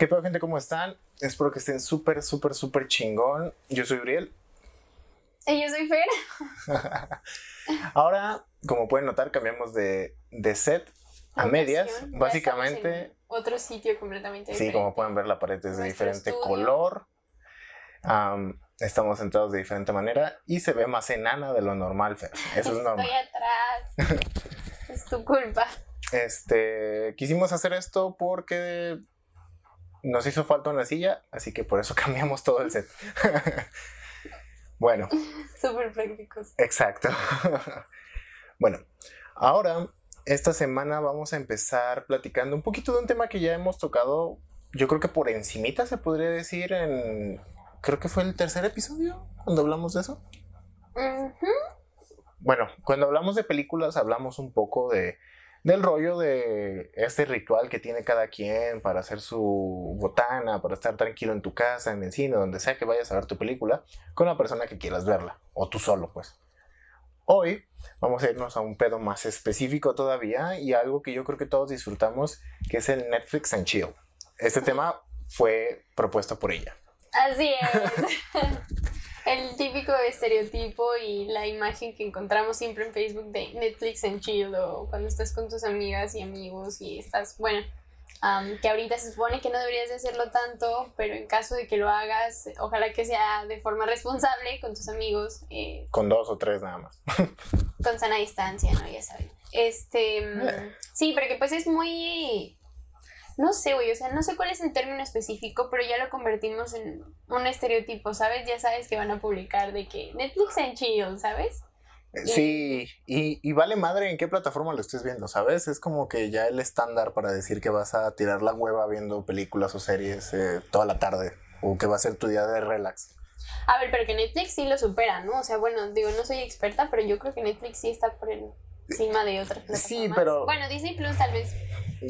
¿Qué 0.00 0.08
pedo, 0.08 0.22
gente? 0.22 0.40
¿Cómo 0.40 0.56
están? 0.56 0.96
Espero 1.20 1.52
que 1.52 1.58
estén 1.58 1.78
súper, 1.78 2.22
súper, 2.22 2.54
súper 2.54 2.88
chingón. 2.88 3.52
Yo 3.68 3.84
soy 3.84 3.98
Uriel. 3.98 4.32
Y 5.46 5.60
yo 5.62 5.68
soy 5.68 5.88
Fer. 5.88 6.06
Ahora, 7.92 8.46
como 8.66 8.88
pueden 8.88 9.04
notar, 9.04 9.30
cambiamos 9.30 9.74
de, 9.74 10.16
de 10.30 10.54
set 10.54 10.90
a 11.34 11.44
medias. 11.44 11.90
Ocasión. 11.90 12.18
Básicamente, 12.18 13.12
Otro 13.26 13.58
sitio 13.58 14.00
completamente 14.00 14.46
sí, 14.46 14.64
diferente. 14.64 14.78
como 14.78 14.94
pueden 14.94 15.14
ver, 15.14 15.26
la 15.26 15.38
pared 15.38 15.62
es 15.66 15.76
de 15.76 15.84
diferente 15.84 16.30
estudio. 16.30 16.48
color. 16.48 17.06
Am, 18.02 18.58
estamos 18.78 19.18
sentados 19.18 19.52
de 19.52 19.58
diferente 19.58 19.92
manera 19.92 20.40
y 20.46 20.60
se 20.60 20.72
ve 20.72 20.86
más 20.86 21.10
enana 21.10 21.52
de 21.52 21.60
lo 21.60 21.74
normal, 21.74 22.16
Fer. 22.16 22.30
Eso 22.56 22.72
es 22.74 22.82
normal. 22.82 23.04
Estoy 23.04 24.08
atrás. 24.08 24.20
es 24.88 25.04
tu 25.04 25.22
culpa. 25.26 25.66
Este, 26.10 27.14
quisimos 27.18 27.52
hacer 27.52 27.74
esto 27.74 28.16
porque 28.18 28.98
nos 30.02 30.26
hizo 30.26 30.44
falta 30.44 30.70
una 30.70 30.84
silla, 30.84 31.22
así 31.30 31.52
que 31.52 31.64
por 31.64 31.80
eso 31.80 31.94
cambiamos 32.02 32.42
todo 32.44 32.60
el 32.62 32.70
set. 32.70 32.88
bueno, 34.78 35.08
Súper 35.60 35.92
prácticos. 35.92 36.54
exacto. 36.58 37.08
bueno, 38.58 38.78
ahora, 39.34 39.88
esta 40.24 40.52
semana 40.52 41.00
vamos 41.00 41.32
a 41.32 41.36
empezar 41.36 42.06
platicando 42.06 42.54
un 42.56 42.62
poquito 42.62 42.92
de 42.92 43.00
un 43.00 43.06
tema 43.06 43.28
que 43.28 43.40
ya 43.40 43.54
hemos 43.54 43.78
tocado, 43.78 44.38
yo 44.72 44.88
creo 44.88 45.00
que 45.00 45.08
por 45.08 45.28
encimita 45.28 45.86
se 45.86 45.98
podría 45.98 46.30
decir 46.30 46.72
en, 46.72 47.40
creo 47.80 47.98
que 47.98 48.08
fue 48.08 48.22
el 48.22 48.36
tercer 48.36 48.64
episodio 48.64 49.26
cuando 49.44 49.62
hablamos 49.62 49.94
de 49.94 50.00
eso. 50.00 50.22
Bueno, 52.40 52.68
cuando 52.84 53.06
hablamos 53.06 53.36
de 53.36 53.44
películas 53.44 53.96
hablamos 53.96 54.38
un 54.38 54.52
poco 54.52 54.90
de 54.90 55.18
del 55.62 55.82
rollo 55.82 56.18
de 56.18 56.90
este 56.94 57.24
ritual 57.24 57.68
que 57.68 57.78
tiene 57.78 58.02
cada 58.02 58.28
quien 58.28 58.80
para 58.80 59.00
hacer 59.00 59.20
su 59.20 59.96
botana, 59.98 60.62
para 60.62 60.74
estar 60.74 60.96
tranquilo 60.96 61.32
en 61.32 61.42
tu 61.42 61.54
casa, 61.54 61.92
en 61.92 62.02
el 62.02 62.12
cine, 62.12 62.36
donde 62.36 62.60
sea 62.60 62.78
que 62.78 62.84
vayas 62.84 63.10
a 63.12 63.16
ver 63.16 63.26
tu 63.26 63.36
película, 63.36 63.84
con 64.14 64.26
la 64.26 64.36
persona 64.36 64.66
que 64.66 64.78
quieras 64.78 65.04
verla, 65.04 65.38
o 65.52 65.68
tú 65.68 65.78
solo, 65.78 66.12
pues. 66.12 66.38
Hoy 67.26 67.64
vamos 68.00 68.22
a 68.22 68.30
irnos 68.30 68.56
a 68.56 68.60
un 68.60 68.76
pedo 68.76 68.98
más 68.98 69.24
específico 69.26 69.94
todavía 69.94 70.58
y 70.58 70.72
algo 70.72 71.02
que 71.02 71.12
yo 71.12 71.24
creo 71.24 71.38
que 71.38 71.46
todos 71.46 71.70
disfrutamos, 71.70 72.42
que 72.68 72.78
es 72.78 72.88
el 72.88 73.08
Netflix 73.08 73.52
and 73.52 73.64
Chill. 73.64 73.94
Este 74.38 74.62
tema 74.62 75.00
fue 75.28 75.84
propuesto 75.94 76.38
por 76.38 76.52
ella. 76.52 76.74
Así 77.12 77.52
es. 77.60 78.79
El 79.26 79.56
típico 79.56 79.92
estereotipo 79.94 80.96
y 80.96 81.26
la 81.26 81.46
imagen 81.46 81.94
que 81.94 82.06
encontramos 82.06 82.56
siempre 82.56 82.86
en 82.86 82.92
Facebook 82.92 83.26
de 83.32 83.52
Netflix 83.54 84.04
en 84.04 84.20
chill 84.20 84.54
o 84.54 84.86
cuando 84.88 85.08
estás 85.08 85.32
con 85.34 85.48
tus 85.48 85.64
amigas 85.64 86.14
y 86.14 86.22
amigos 86.22 86.80
y 86.80 86.98
estás, 86.98 87.36
bueno, 87.38 87.60
que 88.60 88.68
ahorita 88.68 88.98
se 88.98 89.12
supone 89.12 89.40
que 89.40 89.48
no 89.50 89.58
deberías 89.58 89.88
de 89.88 89.94
hacerlo 89.94 90.30
tanto, 90.30 90.92
pero 90.96 91.14
en 91.14 91.26
caso 91.26 91.54
de 91.54 91.66
que 91.66 91.76
lo 91.78 91.88
hagas, 91.88 92.48
ojalá 92.58 92.92
que 92.92 93.04
sea 93.04 93.46
de 93.46 93.60
forma 93.60 93.86
responsable 93.86 94.60
con 94.60 94.74
tus 94.74 94.88
amigos, 94.88 95.42
eh, 95.50 95.86
Con 95.90 96.08
dos 96.08 96.28
o 96.28 96.36
tres 96.36 96.62
nada 96.62 96.78
más. 96.78 96.98
con 97.82 97.98
sana 97.98 98.16
distancia, 98.16 98.72
¿no? 98.72 98.86
Ya 98.90 99.02
saben. 99.02 99.30
Este, 99.52 100.20
mm, 100.20 100.48
Eh. 100.48 100.76
sí, 100.92 101.12
porque 101.12 101.36
pues 101.36 101.52
es 101.52 101.66
muy, 101.66 102.56
no 103.38 103.52
sé, 103.52 103.74
güey, 103.74 103.90
o 103.90 103.94
sea, 103.94 104.12
no 104.12 104.22
sé 104.22 104.36
cuál 104.36 104.50
es 104.50 104.60
el 104.60 104.72
término 104.72 105.02
específico, 105.02 105.68
pero 105.70 105.82
ya 105.82 105.98
lo 105.98 106.10
convertimos 106.10 106.74
en 106.74 107.02
un 107.28 107.46
estereotipo, 107.46 108.14
¿sabes? 108.14 108.46
Ya 108.48 108.58
sabes 108.58 108.88
que 108.88 108.96
van 108.96 109.10
a 109.10 109.20
publicar 109.20 109.72
de 109.72 109.88
que 109.88 110.12
Netflix 110.14 110.58
and 110.58 110.74
chill, 110.74 111.18
¿sabes? 111.18 111.62
Sí, 112.24 112.88
y, 113.06 113.38
y 113.48 113.52
vale 113.52 113.76
madre 113.76 114.10
en 114.10 114.16
qué 114.18 114.26
plataforma 114.26 114.72
lo 114.74 114.80
estés 114.80 115.04
viendo, 115.04 115.28
¿sabes? 115.28 115.68
Es 115.68 115.78
como 115.78 116.08
que 116.08 116.30
ya 116.30 116.48
el 116.48 116.58
estándar 116.58 117.12
para 117.12 117.30
decir 117.30 117.60
que 117.60 117.70
vas 117.70 117.94
a 117.94 118.16
tirar 118.16 118.42
la 118.42 118.52
hueva 118.52 118.86
viendo 118.88 119.24
películas 119.24 119.74
o 119.76 119.78
series 119.78 120.32
eh, 120.34 120.60
toda 120.72 120.86
la 120.86 120.98
tarde, 120.98 121.32
o 121.62 121.78
que 121.78 121.86
va 121.86 121.94
a 121.96 122.00
ser 122.00 122.16
tu 122.16 122.26
día 122.26 122.46
de 122.46 122.60
relax. 122.60 123.14
A 123.68 123.78
ver, 123.78 123.92
pero 123.92 124.04
que 124.06 124.14
Netflix 124.14 124.54
sí 124.54 124.66
lo 124.66 124.76
supera, 124.76 125.24
¿no? 125.24 125.38
O 125.38 125.44
sea, 125.44 125.56
bueno, 125.58 125.92
digo, 125.92 126.10
no 126.16 126.24
soy 126.24 126.38
experta, 126.38 126.88
pero 126.90 127.02
yo 127.04 127.18
creo 127.20 127.32
que 127.32 127.42
Netflix 127.44 127.78
sí 127.78 127.90
está 127.90 128.12
por 128.18 128.28
encima 128.88 129.24
de 129.24 129.40
otras 129.40 129.58
plataformas. 129.64 129.82
Sí, 129.82 130.10
pero- 130.12 130.44
Bueno, 130.46 130.68
Disney 130.68 130.96
Plus 130.96 131.16
tal 131.16 131.32
vez 131.32 131.54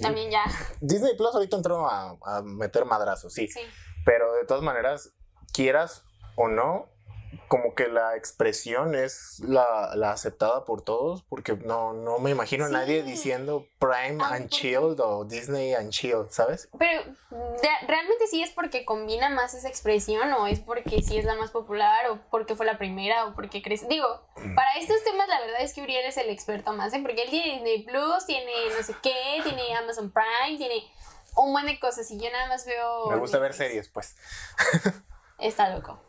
también 0.02 0.30
ya, 0.30 0.44
Disney 0.80 1.16
Plus 1.16 1.34
ahorita 1.34 1.56
entró 1.56 1.88
a, 1.88 2.16
a 2.24 2.42
meter 2.42 2.84
madrazos, 2.84 3.32
sí, 3.32 3.48
sí. 3.48 3.60
pero 4.04 4.32
de 4.34 4.44
todas 4.44 4.62
maneras, 4.62 5.12
quieras 5.52 6.04
o 6.36 6.48
no, 6.48 6.88
como 7.48 7.74
que 7.74 7.86
la 7.88 8.16
expresión 8.16 8.94
es 8.94 9.40
la, 9.40 9.92
la 9.94 10.12
aceptada 10.12 10.64
por 10.64 10.82
todos, 10.82 11.22
porque 11.22 11.52
no, 11.54 11.92
no 11.92 12.18
me 12.18 12.30
imagino 12.30 12.64
a 12.64 12.68
Sí. 12.68 12.72
nadie 12.74 13.02
diciendo 13.02 13.66
Prime 13.78 14.18
Ah, 14.20 14.34
and. 14.34 14.48
Chilled 14.48 14.98
o 15.00 15.24
Disney 15.24 15.74
and 15.74 15.90
Chill, 15.90 16.26
¿sabes? 16.30 16.68
Pero 16.78 17.02
realmente 17.86 18.26
sí 18.28 18.42
es 18.42 18.50
porque 18.50 18.84
combina 18.84 19.28
más 19.30 19.54
esa 19.54 19.68
expresión 19.68 20.32
o 20.32 20.46
es 20.48 20.58
porque 20.60 21.02
sí 21.02 21.18
es 21.18 21.24
la 21.24 21.34
más 21.36 21.50
popular 21.52 22.10
o 22.10 22.18
porque 22.30 22.54
fue 22.56 22.66
la 22.66 22.78
primera 22.78 23.26
o 23.26 23.34
porque 23.34 23.62
crees. 23.62 23.86
Digo, 23.88 24.06
Mm. 24.36 24.54
para 24.54 24.76
estos 24.78 25.02
temas 25.04 25.28
la 25.28 25.40
verdad 25.40 25.60
es 25.60 25.72
que 25.74 25.82
Uriel 25.82 26.06
es 26.06 26.16
el 26.16 26.30
experto 26.30 26.72
más, 26.72 26.92
¿eh? 26.94 26.98
Porque 27.02 27.22
él 27.24 27.30
tiene 27.30 27.54
Disney 27.54 27.82
Plus, 27.84 28.26
tiene 28.26 28.52
no 28.76 28.82
sé 28.82 28.94
qué, 29.02 29.40
tiene 29.44 29.74
Amazon 29.76 30.10
Prime, 30.10 30.56
tiene 30.58 30.82
un 31.36 31.52
buen 31.52 31.66
de 31.66 31.78
cosas 31.78 32.10
y 32.10 32.18
yo 32.18 32.30
nada 32.32 32.48
más 32.48 32.66
veo... 32.66 33.08
Me 33.10 33.16
gusta 33.16 33.38
ver 33.38 33.54
series, 33.54 33.88
pues. 33.88 34.16
Está 35.38 35.68
loco. 35.74 36.00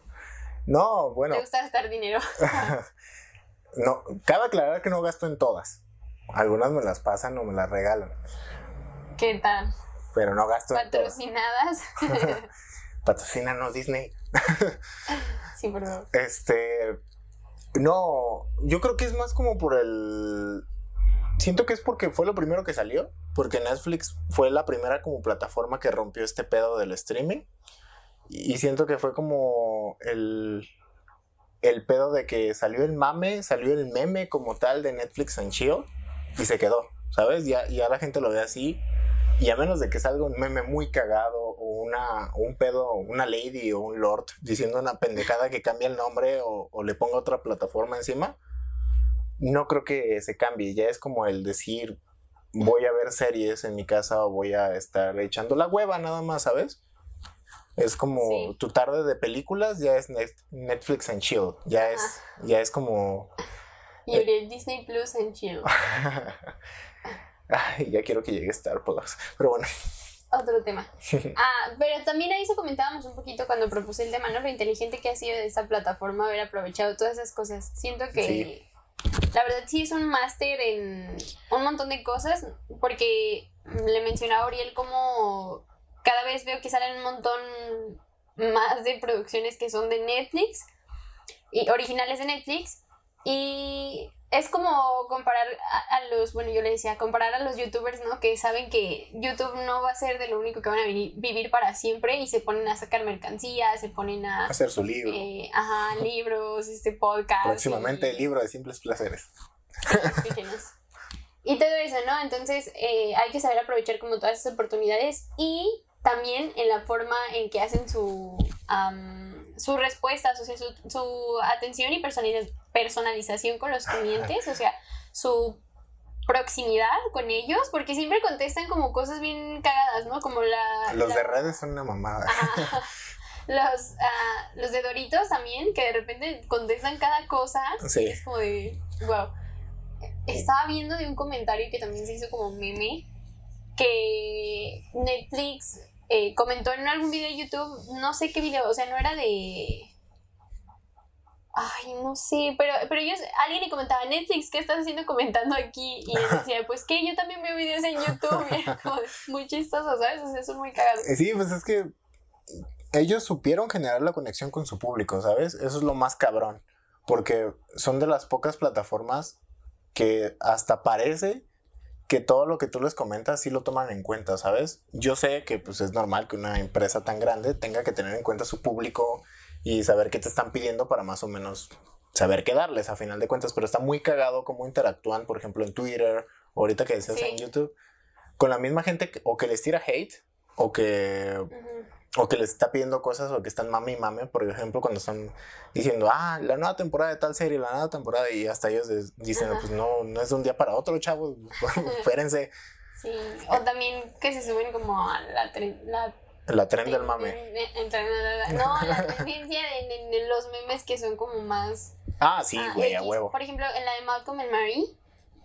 No, 0.72 1.14
bueno. 1.14 1.36
Me 1.36 1.42
gusta 1.42 1.62
gastar 1.62 1.90
dinero. 1.90 2.20
No, 3.78 4.04
cabe 4.26 4.48
aclarar 4.48 4.82
que 4.82 4.90
no 4.90 5.02
gasto 5.02 5.28
en 5.28 5.38
todas. 5.38 5.82
Algunas 6.28 6.72
me 6.72 6.84
las 6.84 7.00
pasan 7.00 7.38
o 7.38 7.46
me 7.46 7.54
las 7.54 7.70
regalan, 7.70 8.12
¿Qué 9.18 9.40
tal? 9.42 9.74
pero 10.14 10.36
no 10.36 10.46
gasto 10.46 10.78
en 10.78 10.92
todas. 10.92 11.14
Patrocinadas. 11.14 11.82
Patrocínanos 13.06 13.72
Disney. 13.72 14.12
sí, 15.58 15.70
por 15.70 15.86
favor. 15.86 16.10
Este, 16.12 17.00
no, 17.76 18.48
yo 18.64 18.82
creo 18.82 18.98
que 18.98 19.06
es 19.06 19.14
más 19.14 19.34
como 19.34 19.58
por 19.58 19.76
el... 19.76 20.66
Siento 21.38 21.66
que 21.66 21.72
es 21.72 21.80
porque 21.80 22.10
fue 22.10 22.26
lo 22.26 22.36
primero 22.36 22.66
que 22.66 22.74
salió, 22.74 23.10
porque 23.34 23.62
Netflix 23.62 24.18
fue 24.32 24.52
la 24.52 24.66
primera 24.66 25.02
como 25.02 25.22
plataforma 25.22 25.80
que 25.80 25.92
rompió 25.92 26.26
este 26.26 26.44
pedo 26.44 26.78
del 26.78 26.92
streaming. 26.92 27.46
Y 28.34 28.58
siento 28.60 28.86
que 28.86 28.98
fue 28.98 29.14
como 29.14 29.98
el, 30.00 30.66
el 31.62 31.86
pedo 31.86 32.14
de 32.14 32.26
que 32.26 32.54
salió 32.54 32.86
el 32.86 32.94
mame, 32.94 33.44
salió 33.44 33.74
el 33.74 33.88
meme 33.88 34.30
como 34.30 34.56
tal 34.56 34.84
de 34.84 34.94
Netflix 34.94 35.38
and 35.38 35.52
Chill 35.52 35.84
y 36.40 36.46
se 36.46 36.58
quedó, 36.58 36.86
¿sabes? 37.10 37.46
Ya, 37.46 37.68
ya 37.68 37.90
la 37.90 38.00
gente 38.00 38.22
lo 38.22 38.30
ve 38.30 38.40
así. 38.40 38.80
Y 39.42 39.50
a 39.50 39.58
menos 39.58 39.82
de 39.82 39.90
que 39.90 40.00
salga 40.00 40.24
un 40.24 40.40
meme 40.40 40.62
muy 40.62 40.92
cagado 40.92 41.38
o 41.38 41.82
una, 41.82 42.32
un 42.36 42.56
pedo, 42.56 42.94
una 42.94 43.26
lady 43.26 43.74
o 43.74 43.82
un 43.82 44.00
lord 44.00 44.28
diciendo 44.42 44.80
una 44.80 44.98
pendejada 44.98 45.50
que 45.50 45.62
cambia 45.62 45.90
el 45.90 45.98
nombre 45.98 46.40
o, 46.40 46.70
o 46.72 46.84
le 46.84 46.96
ponga 46.96 47.18
otra 47.18 47.44
plataforma 47.44 47.98
encima, 47.98 48.38
no 49.40 49.68
creo 49.68 49.84
que 49.84 50.22
se 50.22 50.38
cambie. 50.38 50.74
Ya 50.74 50.86
es 50.86 51.00
como 51.00 51.26
el 51.26 51.44
decir, 51.44 52.00
voy 52.54 52.86
a 52.86 52.94
ver 52.94 53.12
series 53.12 53.66
en 53.66 53.76
mi 53.76 53.86
casa 53.86 54.24
o 54.24 54.30
voy 54.30 54.54
a 54.54 54.74
estar 54.78 55.20
echando 55.20 55.58
la 55.58 55.68
hueva 55.68 55.98
nada 55.98 56.22
más, 56.22 56.44
¿sabes? 56.44 56.82
Es 57.78 57.96
como 57.96 58.22
Sí. 58.28 58.56
tu 58.60 58.70
tarde 58.70 59.04
de 59.04 59.16
películas, 59.16 59.80
ya 59.80 59.96
es 59.96 60.10
Net- 60.10 60.36
Netflix 60.52 61.10
and 61.10 61.22
chill. 61.22 61.54
Ya 61.66 61.90
es, 61.92 62.02
ya 62.44 62.60
es 62.60 62.70
como. 62.72 63.30
Y 64.06 64.18
Uriel 64.20 64.50
Disney 64.50 64.86
Plus 64.86 65.16
en 65.16 65.34
chill. 65.34 65.62
Ay, 67.50 67.92
ya 67.92 68.02
quiero 68.04 68.24
que 68.24 68.32
llegue 68.32 68.50
Star 68.52 68.84
Plus. 68.84 69.18
Pero 69.38 69.52
bueno. 69.52 69.68
Otro 70.32 70.64
tema. 70.64 70.88
Ah, 71.36 71.76
pero 71.78 72.04
también 72.06 72.32
ahí 72.32 72.44
eso 72.44 72.56
comentábamos 72.56 73.06
un 73.06 73.16
poquito 73.16 73.46
cuando 73.48 73.70
propuse 73.70 74.04
el 74.06 74.12
tema, 74.12 74.30
¿no? 74.30 74.40
Lo 74.40 74.48
inteligente 74.50 75.00
que 75.02 75.10
ha 75.10 75.16
sido 75.16 75.36
de 75.36 75.46
esta 75.46 75.68
plataforma 75.68 76.26
haber 76.28 76.40
aprovechado 76.42 76.96
todas 76.96 77.14
esas 77.14 77.34
cosas. 77.34 77.72
Siento 77.76 78.06
que 78.14 78.24
Sí. 78.24 78.66
la 79.34 79.44
verdad 79.44 79.64
sí 79.68 79.82
es 79.84 79.92
un 79.92 80.06
máster 80.08 80.60
en 80.62 81.18
un 81.52 81.64
montón 81.64 81.90
de 81.90 82.02
cosas, 82.04 82.48
porque 82.80 83.50
le 83.86 84.02
mencionaba 84.04 84.44
a 84.44 84.48
Oriel 84.48 84.74
como 84.74 85.66
cada 86.04 86.24
vez 86.24 86.46
veo 86.46 86.62
que 86.62 86.70
salen 86.70 86.98
un 86.98 87.04
montón 87.04 88.02
más 88.38 88.84
de 88.84 88.98
producciones 89.00 89.58
que 89.58 89.70
son 89.70 89.90
de 89.90 90.00
Netflix 90.00 90.66
y 91.52 91.70
originales 91.70 92.20
de 92.20 92.26
Netflix 92.26 92.84
y 93.24 94.10
es 94.32 94.48
como 94.48 94.70
comparar 95.10 95.46
a, 95.72 95.96
a 95.98 96.06
los, 96.06 96.34
bueno, 96.34 96.52
yo 96.54 96.62
le 96.62 96.70
decía, 96.72 96.98
comparar 96.98 97.34
a 97.34 97.40
los 97.44 97.58
youtubers, 97.58 98.02
¿no? 98.06 98.22
Que 98.22 98.38
saben 98.38 98.70
que 98.70 99.12
YouTube 99.14 99.54
no 99.66 99.82
va 99.82 99.92
a 99.92 99.96
ser 99.96 100.18
de 100.20 100.30
lo 100.30 100.40
único 100.40 100.62
que 100.62 100.70
van 100.70 100.80
a 100.80 100.86
vi- 100.86 101.14
vivir 101.18 101.52
para 101.52 101.76
siempre 101.76 102.16
y 102.18 102.28
se 102.28 102.40
ponen 102.40 102.66
a 102.70 102.78
sacar 102.78 103.04
mercancías, 103.04 103.82
se 103.82 103.90
ponen 103.90 104.26
a, 104.26 104.48
Hacer 104.48 104.72
su 104.72 104.84
libro. 104.86 105.12
eh, 105.14 105.52
ajá, 105.54 105.96
libros, 106.02 106.70
este 106.70 106.94
podcast. 106.94 107.44
Próximamente 107.46 108.08
y- 108.08 108.10
el 108.12 108.18
libro 108.18 108.40
de 108.40 108.48
simples 108.48 108.80
placeres. 108.80 109.28
Y 111.44 111.58
todo 111.58 111.74
eso, 111.76 111.96
¿no? 112.06 112.20
Entonces 112.22 112.72
eh, 112.76 113.16
hay 113.16 113.32
que 113.32 113.40
saber 113.40 113.58
aprovechar 113.60 113.98
como 113.98 114.20
todas 114.20 114.40
esas 114.40 114.54
oportunidades 114.54 115.28
y 115.40 115.84
también 116.04 116.52
en 116.56 116.70
la 116.70 116.82
forma 116.82 117.16
en 117.36 117.50
que 117.50 117.62
hacen 117.62 117.88
su, 117.88 118.38
am, 118.68 119.46
sus 119.58 119.80
respuestas, 119.80 120.40
o 120.40 120.46
sea, 120.46 120.58
su, 120.58 120.66
su 120.90 121.40
atención 121.44 121.94
y 121.94 122.02
personaliz- 122.02 122.52
personalización 122.74 123.60
con 123.60 123.72
los 123.72 123.86
clientes, 123.86 124.48
o 124.48 124.56
sea, 124.56 124.74
su 125.12 125.60
proximidad 126.26 126.88
con 127.12 127.30
ellos, 127.30 127.68
porque 127.72 127.94
siempre 127.96 128.22
contestan 128.22 128.68
como 128.68 128.94
cosas 128.94 129.20
bien 129.20 129.62
cagadas, 129.62 130.06
¿no? 130.08 130.20
Como 130.22 130.42
la... 130.42 130.94
Los 130.94 131.10
la- 131.10 131.16
de 131.16 131.24
redes 131.24 131.58
son 131.60 131.72
una 131.72 131.84
mamada. 131.84 132.26
Ajá. 132.28 132.82
Los, 133.48 133.96
ah, 134.00 134.52
los 134.56 134.72
de 134.72 134.82
Doritos 134.84 135.28
también, 135.28 135.74
que 135.74 135.84
de 135.86 135.94
repente 135.94 136.42
contestan 136.48 136.98
cada 137.00 137.28
cosa. 137.28 137.62
Sí. 137.88 138.06
Es 138.06 138.24
como 138.24 138.38
de, 138.38 138.78
wow. 139.06 139.30
Estaba 140.28 140.68
viendo 140.68 140.96
de 140.96 141.08
un 141.08 141.16
comentario 141.16 141.66
que 141.72 141.80
también 141.80 142.06
se 142.06 142.14
hizo 142.14 142.30
como 142.30 142.52
meme, 142.52 143.08
que 143.76 144.84
Netflix 144.94 145.80
eh, 146.14 146.36
comentó 146.36 146.74
en 146.74 146.86
algún 146.90 147.10
video 147.10 147.30
de 147.30 147.38
YouTube, 147.38 148.00
no 148.02 148.14
sé 148.14 148.34
qué 148.34 148.42
video, 148.42 148.70
o 148.70 148.74
sea, 148.74 148.86
no 148.90 148.98
era 148.98 149.16
de... 149.16 149.88
Ay, 151.54 151.94
no 152.04 152.18
sé, 152.18 152.54
pero, 152.58 152.74
pero 152.90 153.00
ellos, 153.00 153.18
alguien 153.46 153.64
le 153.64 153.70
comentaba, 153.70 154.04
Netflix, 154.06 154.50
¿qué 154.50 154.60
estás 154.60 154.80
haciendo 154.80 155.06
comentando 155.06 155.56
aquí? 155.56 156.04
Y 156.06 156.18
él 156.18 156.24
decía, 156.30 156.58
pues 156.68 156.84
que 156.84 157.08
yo 157.08 157.16
también 157.16 157.42
veo 157.42 157.56
videos 157.56 157.84
en 157.86 157.94
YouTube, 157.94 158.46
y 158.52 158.56
era 158.56 158.78
como 158.78 158.98
muy 159.28 159.48
chistoso, 159.48 159.98
¿sabes? 159.98 160.22
O 160.22 160.32
sea, 160.32 160.44
son 160.44 160.58
muy 160.58 160.74
cagados. 160.74 161.08
Eh, 161.08 161.16
Sí, 161.16 161.32
pues 161.34 161.50
es 161.52 161.64
que 161.64 161.86
ellos 162.92 163.24
supieron 163.24 163.70
generar 163.70 164.02
la 164.02 164.12
conexión 164.12 164.52
con 164.52 164.66
su 164.66 164.80
público, 164.80 165.22
¿sabes? 165.22 165.54
Eso 165.54 165.78
es 165.78 165.84
lo 165.84 165.94
más 165.94 166.18
cabrón. 166.18 166.62
Porque 167.08 167.54
son 167.76 168.00
de 168.00 168.08
las 168.08 168.26
pocas 168.26 168.58
plataformas 168.58 169.40
que 169.94 170.36
hasta 170.42 170.84
parece 170.84 171.46
que 172.12 172.20
todo 172.20 172.46
lo 172.46 172.58
que 172.58 172.68
tú 172.68 172.82
les 172.82 172.94
comentas 172.94 173.40
sí 173.42 173.50
lo 173.50 173.64
toman 173.64 173.90
en 173.90 174.04
cuenta, 174.04 174.38
¿sabes? 174.38 174.82
Yo 174.92 175.16
sé 175.16 175.46
que 175.46 175.60
pues 175.60 175.80
es 175.80 175.94
normal 175.94 176.28
que 176.28 176.36
una 176.36 176.60
empresa 176.60 177.06
tan 177.06 177.22
grande 177.22 177.54
tenga 177.54 177.86
que 177.86 177.94
tener 177.94 178.14
en 178.18 178.22
cuenta 178.22 178.44
su 178.44 178.62
público 178.62 179.24
y 179.64 179.86
saber 179.86 180.10
qué 180.10 180.20
te 180.20 180.28
están 180.28 180.52
pidiendo 180.52 180.90
para 180.90 181.04
más 181.04 181.24
o 181.24 181.30
menos 181.30 181.70
saber 182.14 182.44
qué 182.44 182.54
darles 182.54 182.90
a 182.90 182.98
final 182.98 183.22
de 183.22 183.30
cuentas, 183.30 183.54
pero 183.54 183.64
está 183.64 183.80
muy 183.80 184.02
cagado 184.02 184.44
cómo 184.44 184.68
interactúan, 184.68 185.26
por 185.26 185.38
ejemplo, 185.38 185.64
en 185.64 185.74
Twitter, 185.74 186.28
ahorita 186.54 186.84
que 186.84 186.96
decías 186.96 187.18
Sí. 187.18 187.24
en 187.30 187.38
YouTube, 187.38 187.74
con 188.36 188.50
la 188.50 188.58
misma 188.58 188.84
gente 188.84 189.10
que- 189.10 189.22
o 189.24 189.38
que 189.38 189.48
les 189.48 189.62
tira 189.62 189.82
hate 189.88 190.14
o 190.58 190.74
que. 190.74 191.38
O 192.18 192.28
que 192.28 192.36
les 192.38 192.50
está 192.50 192.72
pidiendo 192.72 193.02
cosas 193.02 193.32
o 193.32 193.42
que 193.42 193.48
están 193.50 193.70
mame 193.70 193.94
y 193.94 193.98
mame, 193.98 194.26
por 194.26 194.48
ejemplo, 194.50 194.82
cuando 194.82 195.00
están 195.00 195.32
diciendo, 195.74 196.10
ah, 196.12 196.40
la 196.42 196.58
nueva 196.58 196.76
temporada 196.76 197.12
de 197.12 197.18
tal 197.18 197.34
serie, 197.36 197.58
la 197.58 197.72
nueva 197.72 197.90
temporada, 197.90 198.30
y 198.30 198.48
hasta 198.48 198.70
ellos 198.70 198.88
dicen, 199.16 199.50
Ajá. 199.50 199.60
pues 199.62 199.72
no, 199.72 200.04
no 200.04 200.22
es 200.22 200.30
de 200.30 200.36
un 200.36 200.44
día 200.44 200.58
para 200.58 200.76
otro, 200.76 200.98
chavos, 201.00 201.36
espérense, 202.00 202.52
Sí, 203.02 203.10
o 203.50 203.58
también 203.62 204.14
que 204.20 204.32
se 204.32 204.44
suben 204.44 204.72
como 204.72 205.10
a 205.10 205.20
la, 205.22 205.52
la 205.86 206.14
la 206.48 206.68
tren 206.68 206.92
del 206.92 207.02
mame. 207.04 207.30
en- 207.30 207.58
en- 207.58 207.96
en- 207.96 208.58
no, 208.58 208.80
la 208.86 209.08
tendencia 209.08 209.60
en, 209.80 210.30
los 210.30 210.50
memes 210.52 210.84
que 210.84 210.98
son 211.00 211.16
como 211.16 211.40
más 211.42 211.94
Ah, 212.20 212.44
sí, 212.44 212.58
ah, 212.60 212.74
güey, 212.76 212.94
a 212.94 213.02
huevo. 213.02 213.32
Por 213.32 213.42
ejemplo, 213.42 213.66
en 213.76 213.86
la 213.86 213.94
de 213.94 214.02
Malcolm 214.02 214.40
and 214.40 214.52
Mary 214.52 214.96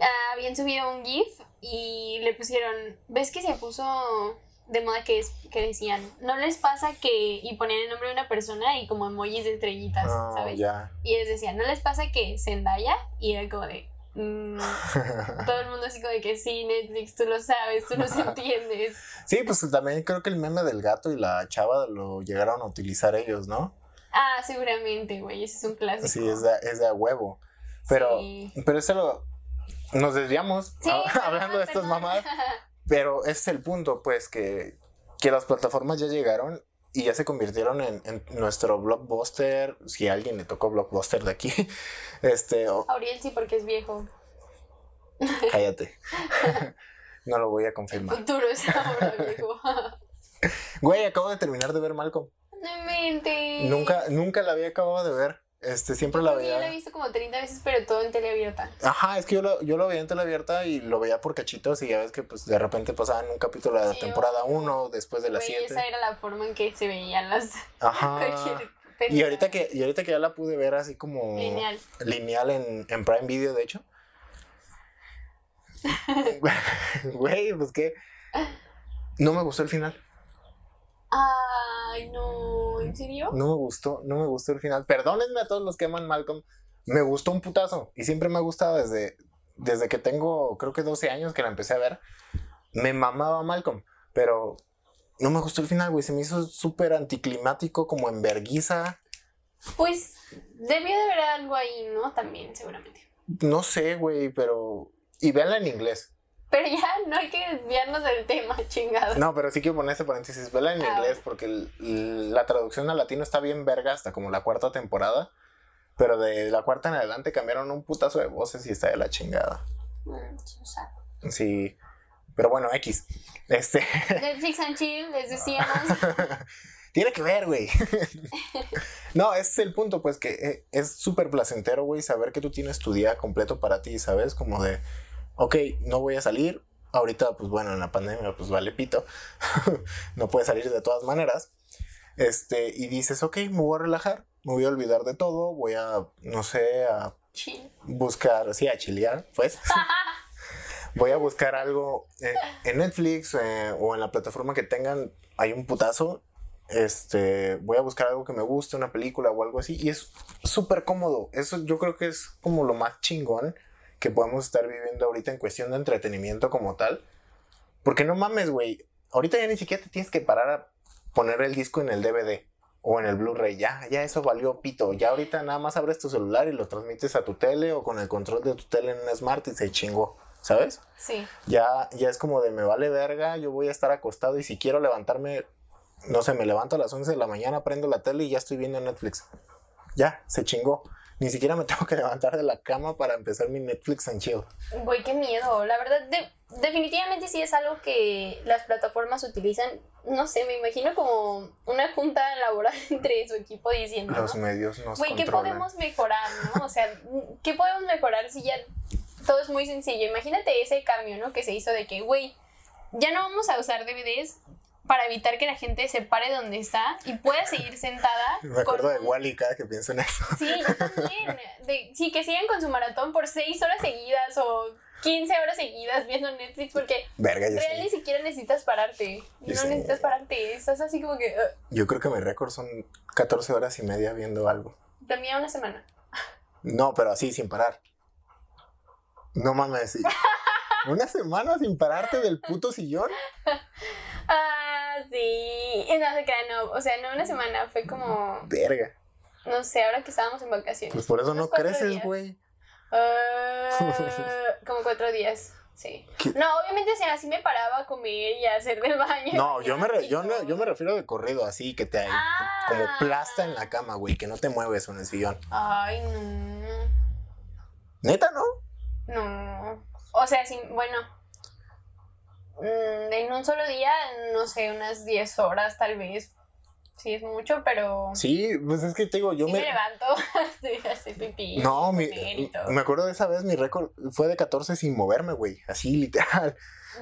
ah, 0.01 0.07
habían 0.35 0.55
subido 0.57 0.91
un 0.91 1.05
GIF 1.05 1.41
y 1.63 2.19
le 2.23 2.35
pusieron, 2.35 2.75
¿ves 3.09 3.31
que 3.31 3.41
se 3.41 3.55
puso 3.55 4.39
de 4.69 4.81
moda 4.81 5.05
que 5.05 5.19
es 5.21 5.31
que 5.51 5.63
decían, 5.63 6.03
no 6.21 6.37
les 6.37 6.57
pasa 6.59 6.93
que 7.01 7.41
y 7.43 7.57
ponían 7.57 7.81
el 7.83 7.91
nombre 7.91 8.09
de 8.09 8.15
una 8.15 8.29
persona 8.29 8.79
y 8.81 8.87
como 8.87 9.07
emojis 9.07 9.45
de 9.45 9.55
estrellitas, 9.55 10.07
¿sabes? 10.35 10.59
Y 10.59 11.15
ellos 11.15 11.29
decían, 11.29 11.57
¿no 11.57 11.65
les 11.65 11.81
pasa 11.81 12.11
que 12.13 12.37
Zendaya? 12.39 12.97
Y 13.21 13.35
era 13.35 13.49
como 13.49 13.67
de 13.67 13.89
mm, 14.15 14.59
todo 15.47 15.61
el 15.61 15.71
mundo 15.71 15.87
así 15.87 16.01
como 16.01 16.13
de 16.13 16.21
que 16.21 16.37
sí, 16.37 16.65
Netflix, 16.65 17.15
tú 17.15 17.25
lo 17.27 17.41
sabes, 17.41 17.87
tú 17.89 17.97
los 17.97 18.11
entiendes. 18.17 18.97
sí, 19.27 19.39
pues 19.47 19.65
también 19.71 20.03
creo 20.03 20.23
que 20.23 20.31
el 20.31 20.37
meme 20.37 20.63
del 20.65 20.83
gato 20.83 21.13
y 21.13 21.17
la 21.17 21.47
chava 21.49 21.87
lo 21.87 22.23
llegaron 22.23 22.61
a 22.61 22.65
utilizar 22.65 23.15
ellos, 23.15 23.47
¿no? 23.47 23.73
Ah, 24.13 24.43
seguramente, 24.47 25.21
güey, 25.21 25.45
ese 25.45 25.59
es 25.59 25.65
un 25.65 25.75
clásico. 25.77 26.09
Sí, 26.09 26.27
es 26.27 26.43
de, 26.43 26.51
es 26.63 26.79
de 26.81 26.87
a 26.87 26.93
huevo. 26.95 27.39
Pero, 27.89 28.19
Sí. 28.19 28.53
pero 28.65 28.79
eso 28.79 28.95
lo... 28.95 29.25
Nos 29.93 30.15
desviamos 30.15 30.75
Sí, 30.81 30.91
hablando 31.23 31.59
de 31.59 31.65
estas 31.65 31.85
mamadas. 31.85 32.25
Pero 32.88 33.23
ese 33.25 33.31
es 33.33 33.49
el 33.49 33.62
punto, 33.62 34.03
pues, 34.03 34.29
que, 34.29 34.79
que 35.21 35.31
las 35.31 35.44
plataformas 35.44 35.99
ya 35.99 36.06
llegaron 36.06 36.62
y 36.93 37.05
ya 37.05 37.15
se 37.15 37.25
convirtieron 37.25 37.81
en, 37.81 38.00
en 38.05 38.25
nuestro 38.31 38.81
blockbuster. 38.81 39.77
Si 39.87 40.09
a 40.09 40.12
alguien 40.15 40.37
le 40.37 40.44
tocó 40.44 40.71
blockbuster 40.71 41.25
de 41.25 41.31
aquí, 41.33 41.53
este, 42.23 42.69
o- 42.69 42.85
Auriel 42.88 43.21
sí, 43.21 43.31
porque 43.31 43.56
es 43.56 43.65
viejo. 43.65 44.06
cállate. 45.53 45.99
no 47.27 47.38
lo 47.38 47.50
voy 47.50 47.65
a 47.67 47.75
confirmar. 47.75 48.17
Futuro 48.19 48.47
es 48.49 48.69
ahora, 48.69 49.15
viejo. 49.27 49.61
Güey, 50.81 51.05
acabo 51.05 51.31
de 51.31 51.37
terminar 51.39 51.73
de 51.73 51.81
ver 51.81 51.94
Malcolm. 51.94 52.29
No 52.62 52.79
inventes. 52.79 53.71
Nunca, 53.71 54.05
nunca 54.11 54.43
la 54.43 54.53
había 54.53 54.69
acabado 54.69 55.05
de 55.09 55.15
ver. 55.19 55.41
Este, 55.67 55.95
siempre 55.95 56.23
la 56.23 56.31
Yo 56.31 56.37
también 56.37 56.53
la 56.53 56.57
he 56.59 56.61
veía. 56.69 56.77
visto 56.77 56.93
como 56.93 57.11
30 57.11 57.41
veces, 57.41 57.61
pero 57.65 57.85
todo 57.87 58.03
en 58.03 58.13
tele 58.13 58.31
abierta. 58.31 58.71
Ajá, 58.83 59.19
es 59.19 59.27
que 59.27 59.35
yo 59.35 59.43
lo, 59.43 59.61
yo 59.63 59.77
lo 59.77 59.87
veía 59.89 60.01
en 60.01 60.07
tele 60.07 60.23
abierta 60.23 60.65
y 60.65 60.81
lo 60.81 61.01
veía 61.01 61.21
por 61.21 61.35
cachitos 61.35 61.83
y 61.83 61.89
ya 61.89 61.99
ves 61.99 62.13
que 62.13 62.23
pues 62.23 62.47
de 62.47 62.59
repente 62.59 62.93
pasaban 62.93 63.29
un 63.31 63.39
capítulo 63.39 63.79
de 63.81 63.87
la 63.87 63.95
Sí, 63.95 64.01
temporada 64.01 64.45
obvio. 64.45 64.59
1 64.59 64.89
después 64.91 65.23
de 65.23 65.31
la 65.31 65.39
Güey, 65.41 65.49
7. 65.49 65.65
esa 65.67 65.85
era 65.87 65.99
la 65.99 66.17
forma 66.17 66.47
en 66.47 66.55
que 66.55 66.73
se 66.75 66.87
veían 66.87 67.29
las. 67.31 67.51
Ajá. 67.81 68.21
Y 69.11 69.23
ahorita 69.23 69.51
que, 69.51 69.69
y 69.73 69.81
ahorita 69.83 70.05
que 70.05 70.13
ya 70.13 70.19
la 70.19 70.35
pude 70.35 70.57
ver 70.57 70.75
así 70.75 70.95
como 70.95 71.37
Lineal. 71.37 71.79
lineal 72.01 72.51
en, 72.51 72.87
en 72.89 73.05
Prime 73.05 73.27
Video, 73.27 73.53
de 73.53 73.63
hecho. 73.63 73.83
Güey, 77.13 77.53
pues 77.55 77.73
que 77.73 77.95
no 79.19 79.33
me 79.33 79.43
gustó 79.43 79.63
el 79.63 79.69
final. 79.69 80.01
Ay, 81.11 82.09
no, 82.11 82.56
¿en 82.87 82.97
serio? 82.97 83.31
No 83.33 83.47
me 83.47 83.55
gustó, 83.55 84.03
no 84.05 84.17
me 84.17 84.27
gustó 84.27 84.53
el 84.53 84.61
final. 84.61 84.87
Perdónenme 84.87 85.41
a 85.41 85.47
todos 85.47 85.62
los 85.62 85.77
que 85.77 85.87
aman 85.87 86.06
Malcolm. 86.06 86.43
Me 86.87 87.03
gustó 87.03 87.33
un 87.33 87.41
putazo. 87.41 87.93
Y 87.94 88.05
siempre 88.05 88.29
me 88.29 88.37
ha 88.38 88.41
gustado 88.41 88.77
desde, 88.77 89.17
desde 89.56 89.88
que 89.88 89.99
tengo, 89.99 90.56
creo 90.56 90.73
que 90.73 90.83
12 90.83 91.11
años 91.11 91.35
que 91.35 91.43
la 91.43 91.49
empecé 91.49 91.75
a 91.75 91.79
ver. 91.79 92.00
Me 92.73 92.93
mamaba 92.93 93.43
Malcolm. 93.43 93.83
Pero 94.12 94.56
no 95.19 95.31
me 95.31 95.41
gustó 95.41 95.62
el 95.62 95.69
final, 95.69 95.91
güey. 95.91 96.03
Se 96.03 96.12
me 96.12 96.21
hizo 96.21 96.44
súper 96.44 96.93
anticlimático, 96.93 97.87
como 97.87 98.09
en 98.09 98.23
verguiza. 98.23 99.00
Pues 99.77 100.15
debió 100.55 100.97
de 100.97 101.03
haber 101.03 101.21
algo 101.21 101.55
ahí, 101.55 101.89
¿no? 101.93 102.12
También, 102.12 102.55
seguramente. 102.55 103.00
No 103.27 103.62
sé, 103.62 103.97
güey, 103.97 104.32
pero. 104.32 104.93
Y 105.21 105.32
véanla 105.32 105.59
en 105.59 105.67
inglés. 105.67 106.16
Pero 106.50 106.69
ya 106.69 106.88
no 107.08 107.16
hay 107.16 107.28
que 107.28 107.44
desviarnos 107.56 108.02
del 108.04 108.25
tema, 108.26 108.56
chingado. 108.69 109.16
No, 109.16 109.34
pero 109.34 109.50
sí 109.50 109.60
quiero 109.60 109.76
poner 109.76 109.94
ese 109.94 110.04
paréntesis. 110.04 110.52
Vela 110.52 110.75
en 110.75 110.82
Ah, 110.82 110.94
inglés 110.96 111.20
porque 111.25 111.66
la 111.78 112.46
traducción 112.46 112.88
al 112.88 112.96
latino 112.96 113.22
está 113.22 113.40
bien 113.40 113.64
verga 113.64 113.93
hasta 113.93 114.12
como 114.12 114.31
la 114.31 114.43
cuarta 114.43 114.70
temporada. 114.72 115.31
Pero 115.96 116.19
de 116.19 116.50
la 116.50 116.62
cuarta 116.62 116.90
en 116.90 116.96
adelante 116.96 117.32
cambiaron 117.32 117.70
un 117.70 117.82
putazo 117.82 118.19
de 118.19 118.26
voces 118.26 118.66
y 118.66 118.70
está 118.72 118.90
de 118.90 118.96
la 118.96 119.08
chingada. 119.08 119.64
Mm, 120.04 121.31
Sí. 121.31 121.76
Pero 122.36 122.50
bueno, 122.50 122.69
X. 122.72 123.06
Este. 123.48 123.82
Netflix 124.10 124.60
and 124.60 124.76
chill, 124.76 125.10
les 125.10 125.31
decíamos. 125.31 125.69
Tiene 126.93 127.12
que 127.12 127.22
ver, 127.22 127.46
güey. 127.46 127.69
no, 129.15 129.34
ese 129.34 129.50
es 129.50 129.58
el 129.58 129.72
punto, 129.74 130.03
pues 130.03 130.19
que 130.19 130.31
eh, 130.31 130.67
es 130.72 130.93
súper 130.96 131.31
placentero, 131.31 131.84
güey, 131.84 132.03
saber 132.03 132.32
que 132.32 132.41
tú 132.41 132.50
tienes 132.50 132.79
tu 132.79 132.93
día 132.93 133.17
completo 133.17 133.58
para 133.60 133.82
ti, 133.82 133.98
¿sabes? 133.98 134.34
Como 134.34 134.62
de, 134.62 134.79
ok, 135.36 135.56
no 135.81 136.00
voy 136.00 136.16
a 136.16 136.20
salir. 136.20 136.62
Ahorita, 136.93 137.36
pues 137.36 137.50
bueno, 137.50 137.72
en 137.72 137.81
la 137.81 137.93
pandemia, 137.93 138.36
pues 138.36 138.48
vale 138.48 138.72
pito. 138.72 139.05
no 140.16 140.28
puedes 140.28 140.46
salir 140.46 140.70
de 140.70 140.81
todas 140.81 141.05
maneras. 141.05 141.52
Este, 142.16 142.69
y 142.69 142.88
dices, 142.88 143.22
ok, 143.22 143.36
me 143.50 143.60
voy 143.60 143.78
a 143.78 143.82
relajar, 143.82 144.24
me 144.44 144.55
voy 144.55 144.64
a 144.64 144.69
olvidar 144.69 145.02
de 145.02 145.14
todo, 145.14 145.55
voy 145.55 145.74
a, 145.74 146.06
no 146.22 146.43
sé, 146.43 146.86
a 146.86 147.14
chill. 147.32 147.70
buscar, 147.82 148.55
sí, 148.55 148.69
a 148.69 148.78
chilear, 148.78 149.26
pues. 149.34 149.58
Voy 150.96 151.10
a 151.10 151.19
buscar 151.19 151.55
algo 151.55 152.08
eh, 152.22 152.32
en 152.64 152.78
Netflix 152.78 153.34
eh, 153.34 153.70
o 153.78 153.94
en 153.94 154.00
la 154.00 154.10
plataforma 154.10 154.55
que 154.55 154.62
tengan, 154.62 155.12
hay 155.36 155.52
un 155.52 155.66
putazo. 155.66 156.22
Este, 156.70 157.56
voy 157.56 157.76
a 157.76 157.82
buscar 157.82 158.08
algo 158.08 158.24
que 158.24 158.32
me 158.32 158.43
guste, 158.43 158.76
una 158.76 158.93
película 158.93 159.31
o 159.31 159.43
algo 159.43 159.58
así. 159.58 159.76
Y 159.78 159.90
es 159.90 160.10
súper 160.43 160.84
cómodo. 160.84 161.28
Eso 161.34 161.62
yo 161.66 161.78
creo 161.78 161.98
que 161.98 162.08
es 162.08 162.31
como 162.40 162.64
lo 162.64 162.72
más 162.72 162.98
chingón 163.00 163.55
que 163.98 164.10
podemos 164.10 164.44
estar 164.44 164.67
viviendo 164.67 165.06
ahorita 165.06 165.31
en 165.31 165.38
cuestión 165.38 165.70
de 165.70 165.76
entretenimiento 165.76 166.50
como 166.50 166.76
tal. 166.76 167.03
Porque 167.82 168.05
no 168.05 168.15
mames, 168.15 168.50
güey. 168.50 168.84
Ahorita 169.12 169.38
ya 169.38 169.46
ni 169.46 169.56
siquiera 169.56 169.82
te 169.82 169.88
tienes 169.88 170.10
que 170.10 170.20
parar 170.20 170.50
a 170.50 170.69
poner 171.15 171.41
el 171.43 171.55
disco 171.55 171.81
en 171.81 171.88
el 171.88 172.03
DVD 172.03 172.41
o 172.82 173.00
en 173.00 173.06
el 173.06 173.17
Blu-ray. 173.17 173.56
Ya, 173.56 173.81
ya 173.91 174.03
eso 174.03 174.22
valió 174.22 174.60
pito. 174.60 174.93
Ya 174.93 175.10
ahorita 175.10 175.43
nada 175.43 175.58
más 175.58 175.76
abres 175.76 175.98
tu 175.98 176.10
celular 176.10 176.46
y 176.48 176.53
lo 176.53 176.69
transmites 176.69 177.17
a 177.17 177.24
tu 177.24 177.34
tele 177.34 177.72
o 177.72 177.82
con 177.82 177.98
el 177.98 178.08
control 178.08 178.43
de 178.43 178.55
tu 178.55 178.65
tele 178.65 178.93
en 178.93 178.98
un 178.98 179.17
smart 179.17 179.46
y 179.48 179.53
se 179.53 179.70
chingó. 179.70 180.17
¿Sabes? 180.43 180.81
Sí. 180.96 181.26
Ya, 181.46 181.88
ya 181.93 182.08
es 182.08 182.19
como 182.19 182.41
de 182.41 182.53
me 182.53 182.62
vale 182.62 182.88
verga, 182.88 183.36
yo 183.36 183.50
voy 183.50 183.67
a 183.67 183.72
estar 183.72 183.91
acostado 183.91 184.38
y 184.38 184.44
si 184.44 184.58
quiero 184.58 184.79
levantarme, 184.79 185.44
no 186.06 186.22
sé, 186.22 186.34
me 186.34 186.46
levanto 186.46 186.76
a 186.76 186.79
las 186.79 186.93
11 186.93 187.10
de 187.10 187.17
la 187.17 187.26
mañana, 187.26 187.65
prendo 187.65 187.88
la 187.88 188.05
tele 188.05 188.22
y 188.22 188.31
ya 188.31 188.38
estoy 188.38 188.56
viendo 188.56 188.81
Netflix. 188.81 189.24
Ya, 189.96 190.22
se 190.29 190.44
chingó. 190.44 190.84
Ni 191.19 191.31
siquiera 191.31 191.56
me 191.56 191.65
tengo 191.67 191.87
que 191.87 191.96
levantar 191.96 192.37
de 192.37 192.43
la 192.43 192.58
cama 192.58 192.96
para 192.96 193.15
empezar 193.15 193.49
mi 193.49 193.61
Netflix 193.61 194.08
and 194.08 194.20
chill. 194.20 194.43
Güey, 194.85 195.03
qué 195.03 195.15
miedo. 195.15 195.65
La 195.65 195.79
verdad, 195.79 196.03
de- 196.08 196.29
definitivamente 196.61 197.29
sí 197.29 197.41
es 197.43 197.53
algo 197.55 197.81
que 197.82 198.41
las 198.44 198.65
plataformas 198.65 199.23
utilizan. 199.25 199.69
No 200.05 200.27
sé, 200.29 200.44
me 200.44 200.58
imagino 200.58 200.94
como 200.94 201.51
una 201.65 201.93
junta 201.94 202.23
laboral 202.37 202.75
entre 202.91 203.27
su 203.27 203.35
equipo 203.35 203.70
diciendo, 203.70 204.13
Los 204.15 204.35
¿no? 204.35 204.43
medios 204.43 204.79
nos 204.85 204.99
Güey, 204.99 205.17
¿qué 205.17 205.25
podemos 205.27 205.75
mejorar, 205.77 206.29
no? 206.55 206.65
O 206.65 206.69
sea, 206.69 206.93
¿qué 207.43 207.55
podemos 207.55 207.82
mejorar 207.82 208.31
si 208.31 208.43
ya 208.43 208.55
todo 209.27 209.41
es 209.41 209.49
muy 209.49 209.67
sencillo. 209.67 210.06
Imagínate 210.06 210.63
ese 210.63 210.85
cambio, 210.85 211.17
¿no? 211.19 211.32
Que 211.32 211.43
se 211.43 211.53
hizo 211.53 211.73
de 211.73 211.87
que, 211.89 212.01
güey, 212.03 212.35
ya 212.93 213.11
no 213.13 213.23
vamos 213.23 213.49
a 213.49 213.58
usar 213.58 213.85
DVDs 213.85 214.37
para 214.86 215.06
evitar 215.06 215.38
que 215.38 215.46
la 215.46 215.55
gente 215.56 215.88
se 215.88 216.02
pare 216.02 216.32
donde 216.32 216.58
está 216.58 216.98
y 217.05 217.14
pueda 217.14 217.44
seguir 217.46 217.76
sentada. 217.76 218.24
Me 218.43 218.60
acuerdo 218.60 218.88
de 218.88 218.98
Wally 219.00 219.34
cada 219.36 219.56
que 219.56 219.64
pienso 219.64 219.93
en 219.93 220.00
eso. 220.00 220.24
Sí, 220.38 220.48
yo 220.58 220.74
también. 220.76 221.38
De, 221.66 221.93
sí, 221.94 222.12
que 222.12 222.24
sigan 222.24 222.46
con 222.46 222.60
su 222.60 222.69
maratón 222.69 223.12
por 223.12 223.26
seis 223.26 223.60
horas 223.62 223.81
seguidas 223.81 224.36
o 224.38 224.74
15 225.02 225.32
horas 225.38 225.56
seguidas 225.56 226.06
viendo 226.06 226.31
Netflix 226.32 226.72
porque 226.72 227.06
Verga, 227.19 227.48
yo 227.48 227.56
real 227.56 227.78
ni 227.82 227.90
sí. 227.90 227.96
siquiera 227.96 228.22
necesitas 228.22 228.64
pararte. 228.64 229.22
No 229.40 229.46
necesitas 229.64 230.00
pararte. 230.00 230.55
Estás 230.55 230.81
así 230.81 231.00
como 231.00 231.19
que... 231.19 231.28
uh, 231.36 231.74
Yo 231.74 231.86
creo 231.86 232.00
que 232.00 232.08
mi 232.08 232.20
récord 232.20 232.50
son 232.50 232.66
14 233.14 233.52
horas 233.52 233.78
y 233.78 233.82
media 233.82 234.12
viendo 234.14 234.48
algo. 234.48 234.76
también 235.06 235.36
una 235.36 235.48
semana. 235.48 235.84
No, 236.62 236.94
pero 236.94 237.12
así, 237.12 237.32
sin 237.32 237.48
parar. 237.48 237.81
No 239.34 239.52
mames. 239.55 239.98
Una 240.88 241.08
semana 241.08 241.58
sin 241.58 241.76
pararte 241.76 242.20
del 242.20 242.40
puto 242.40 242.70
sillón. 242.72 243.10
Sí. 245.10 245.86
No 245.98 246.15
se 246.15 246.25
crean, 246.25 246.48
no. 246.51 246.70
O 246.72 246.81
sea, 246.81 246.93
no 247.03 247.13
una 247.15 247.25
semana. 247.27 247.69
Fue 247.72 247.86
como... 247.86 248.41
Verga. 248.44 248.93
No 249.44 249.63
sé, 249.65 249.84
ahora 249.84 250.03
que 250.03 250.10
estábamos 250.10 250.43
en 250.43 250.51
vacaciones. 250.51 250.93
Pues 250.94 251.06
por 251.06 251.20
eso 251.20 251.32
no 251.34 251.48
creces, 251.48 252.03
güey. 252.03 252.36
Ah, 252.93 253.70
como 254.67 254.82
cuatro 254.82 255.10
días, 255.13 255.53
sí. 255.75 256.06
¿Qué? 256.19 256.31
No, 256.31 256.46
obviamente 256.60 256.93
o 256.93 256.96
sea, 256.96 257.13
así 257.15 257.27
me 257.29 257.41
paraba 257.41 257.79
a 257.79 257.86
comer 257.86 258.36
y 258.41 258.44
a 258.46 258.56
hacer 258.56 258.81
del 258.81 258.96
baño. 258.98 259.32
No, 259.34 259.60
yo 259.63 259.77
me, 259.77 259.86
re- 259.89 260.08
yo, 260.08 260.22
no- 260.22 260.43
yo 260.44 260.56
me 260.56 260.65
refiero 260.67 260.94
de 260.96 261.05
corrido, 261.06 261.44
así 261.44 261.75
que 261.77 261.86
te 261.86 262.06
Ah. 262.08 262.65
como 262.69 262.84
plasta 262.98 263.44
en 263.44 263.55
la 263.55 263.69
cama, 263.69 263.94
güey, 263.96 264.17
que 264.17 264.27
no 264.27 264.36
te 264.36 264.48
mueves 264.48 264.89
en 264.89 264.98
el 264.98 265.06
sillón. 265.06 265.39
Ay, 265.51 266.01
no. 266.03 266.91
Neta, 268.03 268.31
¿no? 268.32 268.43
No. 269.08 269.82
O 270.13 270.27
sea, 270.27 270.44
sí, 270.46 270.60
bueno. 270.70 270.98
Mm, 272.60 273.13
En 273.13 273.32
un 273.32 273.44
solo 273.44 273.67
día, 273.69 273.93
no 274.32 274.46
sé, 274.46 274.70
unas 274.70 275.05
10 275.05 275.39
horas 275.39 275.79
tal 275.79 275.96
vez. 275.98 276.32
Sí, 276.96 277.13
es 277.13 277.22
mucho, 277.22 277.63
pero. 277.63 278.10
Sí, 278.15 278.53
pues 278.67 278.82
es 278.82 278.94
que 278.94 279.06
te 279.06 279.19
digo, 279.19 279.34
yo 279.34 279.46
sí 279.46 279.53
me. 279.53 279.58
me, 279.60 279.67
levanto, 279.67 280.06
sí, 280.63 280.89
hacer 280.89 281.15
pipí. 281.15 281.58
No, 281.58 281.93
mi- 281.93 282.08
me 282.69 282.81
acuerdo 282.81 283.05
de 283.05 283.13
esa 283.13 283.27
vez, 283.27 283.44
mi 283.44 283.55
récord 283.55 283.91
fue 284.13 284.29
de 284.29 284.36
14 284.36 284.77
sin 284.77 284.96
moverme, 284.96 285.34
güey, 285.34 285.58
así 285.69 285.94
literal. 285.96 286.56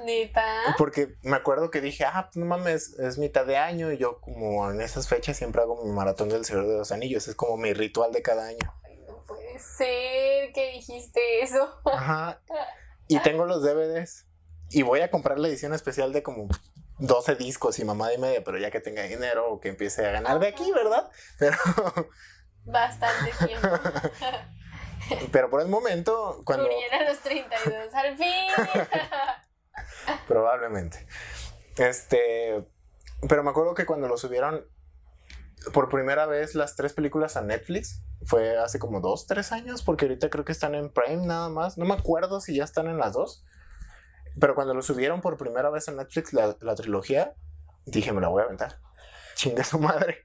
Neta. 0.04 0.44
Porque 0.76 1.14
me 1.22 1.36
acuerdo 1.36 1.70
que 1.70 1.80
dije, 1.80 2.04
ah, 2.04 2.28
no 2.34 2.44
mames, 2.44 2.98
es 2.98 3.18
mitad 3.18 3.46
de 3.46 3.56
año 3.56 3.92
y 3.92 3.96
yo 3.96 4.20
como 4.20 4.68
en 4.68 4.80
esas 4.80 5.06
fechas 5.08 5.36
siempre 5.36 5.62
hago 5.62 5.84
mi 5.84 5.92
maratón 5.92 6.28
del 6.28 6.44
Señor 6.44 6.66
de 6.66 6.76
los 6.76 6.90
Anillos, 6.90 7.28
es 7.28 7.36
como 7.36 7.56
mi 7.56 7.72
ritual 7.72 8.10
de 8.10 8.20
cada 8.22 8.48
año. 8.48 8.74
Ay, 8.84 8.96
no 9.06 9.18
puede 9.24 9.56
ser 9.60 10.52
que 10.52 10.72
dijiste 10.72 11.42
eso. 11.42 11.72
Ajá. 11.84 12.40
Y 13.06 13.18
tengo 13.20 13.44
los 13.44 13.62
DVDs 13.62 14.26
y 14.74 14.82
voy 14.82 15.00
a 15.00 15.10
comprar 15.10 15.38
la 15.38 15.46
edición 15.46 15.72
especial 15.72 16.12
de 16.12 16.24
como 16.24 16.48
12 16.98 17.36
discos 17.36 17.78
y 17.78 17.84
mamada 17.84 18.12
y 18.12 18.18
media, 18.18 18.42
pero 18.42 18.58
ya 18.58 18.72
que 18.72 18.80
tenga 18.80 19.02
dinero 19.04 19.48
o 19.48 19.60
que 19.60 19.68
empiece 19.68 20.04
a 20.04 20.10
ganar 20.10 20.40
de 20.40 20.48
aquí, 20.48 20.70
¿verdad? 20.72 21.08
Pero, 21.38 21.56
Bastante 22.64 23.46
tiempo. 23.46 23.68
pero 25.32 25.48
por 25.48 25.60
el 25.60 25.68
momento, 25.68 26.40
cuando... 26.44 26.64
Muriera 26.64 26.98
a 26.98 27.04
los 27.04 27.20
32, 27.20 27.94
al 27.94 28.16
fin. 28.16 28.82
Probablemente. 30.28 31.06
Este. 31.76 32.64
Pero 33.28 33.42
me 33.42 33.50
acuerdo 33.50 33.74
que 33.74 33.86
cuando 33.86 34.08
lo 34.08 34.16
subieron 34.16 34.66
por 35.72 35.88
primera 35.88 36.26
vez 36.26 36.54
las 36.54 36.76
tres 36.76 36.92
películas 36.92 37.36
a 37.36 37.42
Netflix, 37.42 38.02
fue 38.24 38.58
hace 38.58 38.78
como 38.78 39.00
dos, 39.00 39.26
tres 39.26 39.52
años, 39.52 39.82
porque 39.82 40.06
ahorita 40.06 40.30
creo 40.30 40.44
que 40.44 40.52
están 40.52 40.74
en 40.74 40.90
Prime 40.90 41.26
nada 41.26 41.48
más. 41.48 41.78
No 41.78 41.84
me 41.84 41.94
acuerdo 41.94 42.40
si 42.40 42.56
ya 42.56 42.64
están 42.64 42.86
en 42.86 42.98
las 42.98 43.12
dos. 43.14 43.44
Pero 44.38 44.54
cuando 44.54 44.74
lo 44.74 44.82
subieron 44.82 45.20
por 45.20 45.36
primera 45.36 45.70
vez 45.70 45.88
a 45.88 45.92
Netflix, 45.92 46.32
la, 46.32 46.56
la 46.60 46.74
trilogía, 46.74 47.34
dije, 47.86 48.12
me 48.12 48.20
la 48.20 48.28
voy 48.28 48.42
a 48.42 48.46
aventar. 48.46 48.78
Chingue 49.34 49.64
su 49.64 49.78
madre. 49.78 50.24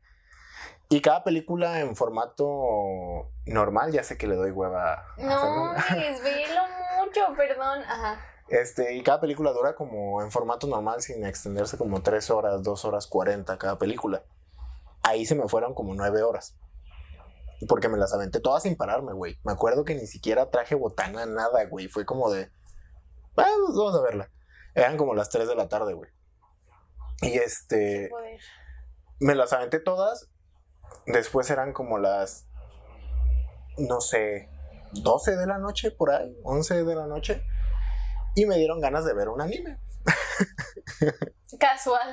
Y 0.92 1.02
cada 1.02 1.24
película 1.24 1.80
en 1.82 1.96
formato 1.96 3.32
normal, 3.46 3.92
ya 3.92 4.04
sé 4.04 4.18
que 4.18 4.26
le 4.26 4.36
doy 4.36 4.50
hueva. 4.50 4.94
a 4.94 5.06
No, 5.18 5.74
desvelo 5.74 6.62
mucho, 6.98 7.22
perdón. 7.38 7.84
Ajá. 7.84 8.20
Este, 8.48 8.96
y 8.96 9.04
cada 9.04 9.22
película 9.22 9.52
dura 9.52 9.76
como 9.76 10.24
en 10.24 10.32
formato 10.32 10.66
normal, 10.66 11.02
sin 11.02 11.24
extenderse 11.26 11.78
como 11.78 12.02
3 12.02 12.32
horas, 12.32 12.64
2 12.64 12.86
horas 12.86 13.06
40 13.06 13.58
cada 13.60 13.78
película. 13.78 14.24
Ahí 15.04 15.26
se 15.26 15.36
me 15.36 15.48
fueron 15.48 15.76
como 15.76 15.94
9 15.94 16.24
horas. 16.24 16.58
Porque 17.68 17.90
me 17.90 17.98
las 17.98 18.14
aventé 18.14 18.40
todas 18.40 18.64
sin 18.64 18.76
pararme, 18.76 19.14
güey. 19.14 19.38
Me 19.44 19.52
acuerdo 19.52 19.86
que 19.86 19.94
ni 19.94 20.08
siquiera 20.08 20.50
traje 20.50 20.74
botana, 20.74 21.28
nada, 21.28 21.66
güey. 21.66 21.88
Fue 21.88 22.06
como 22.06 22.32
de. 22.32 22.50
"Ah, 23.38 23.52
pues 23.66 23.78
vamos 23.78 23.96
a 23.96 24.02
verla. 24.02 24.32
Eran 24.76 24.98
como 24.98 25.14
las 25.14 25.30
3 25.30 25.48
de 25.48 25.56
la 25.56 25.68
tarde, 25.68 25.94
güey. 25.94 26.12
Y 27.22 27.38
este. 27.38 28.10
Me 29.20 29.36
las 29.36 29.54
aventé 29.54 29.80
todas. 29.80 30.30
Después 31.06 31.50
eran 31.50 31.74
como 31.74 31.98
las. 31.98 32.48
No 33.78 34.02
sé. 34.02 34.50
12 34.94 35.36
de 35.36 35.46
la 35.46 35.58
noche 35.58 35.92
por 35.92 36.12
ahí. 36.12 36.36
11 36.44 36.84
de 36.84 36.96
la 36.96 37.08
noche. 37.08 37.44
Y 38.36 38.46
me 38.46 38.58
dieron 38.58 38.80
ganas 38.80 39.06
de 39.06 39.14
ver 39.14 39.30
un 39.30 39.42
anime. 39.42 39.80
Casual. 41.60 42.12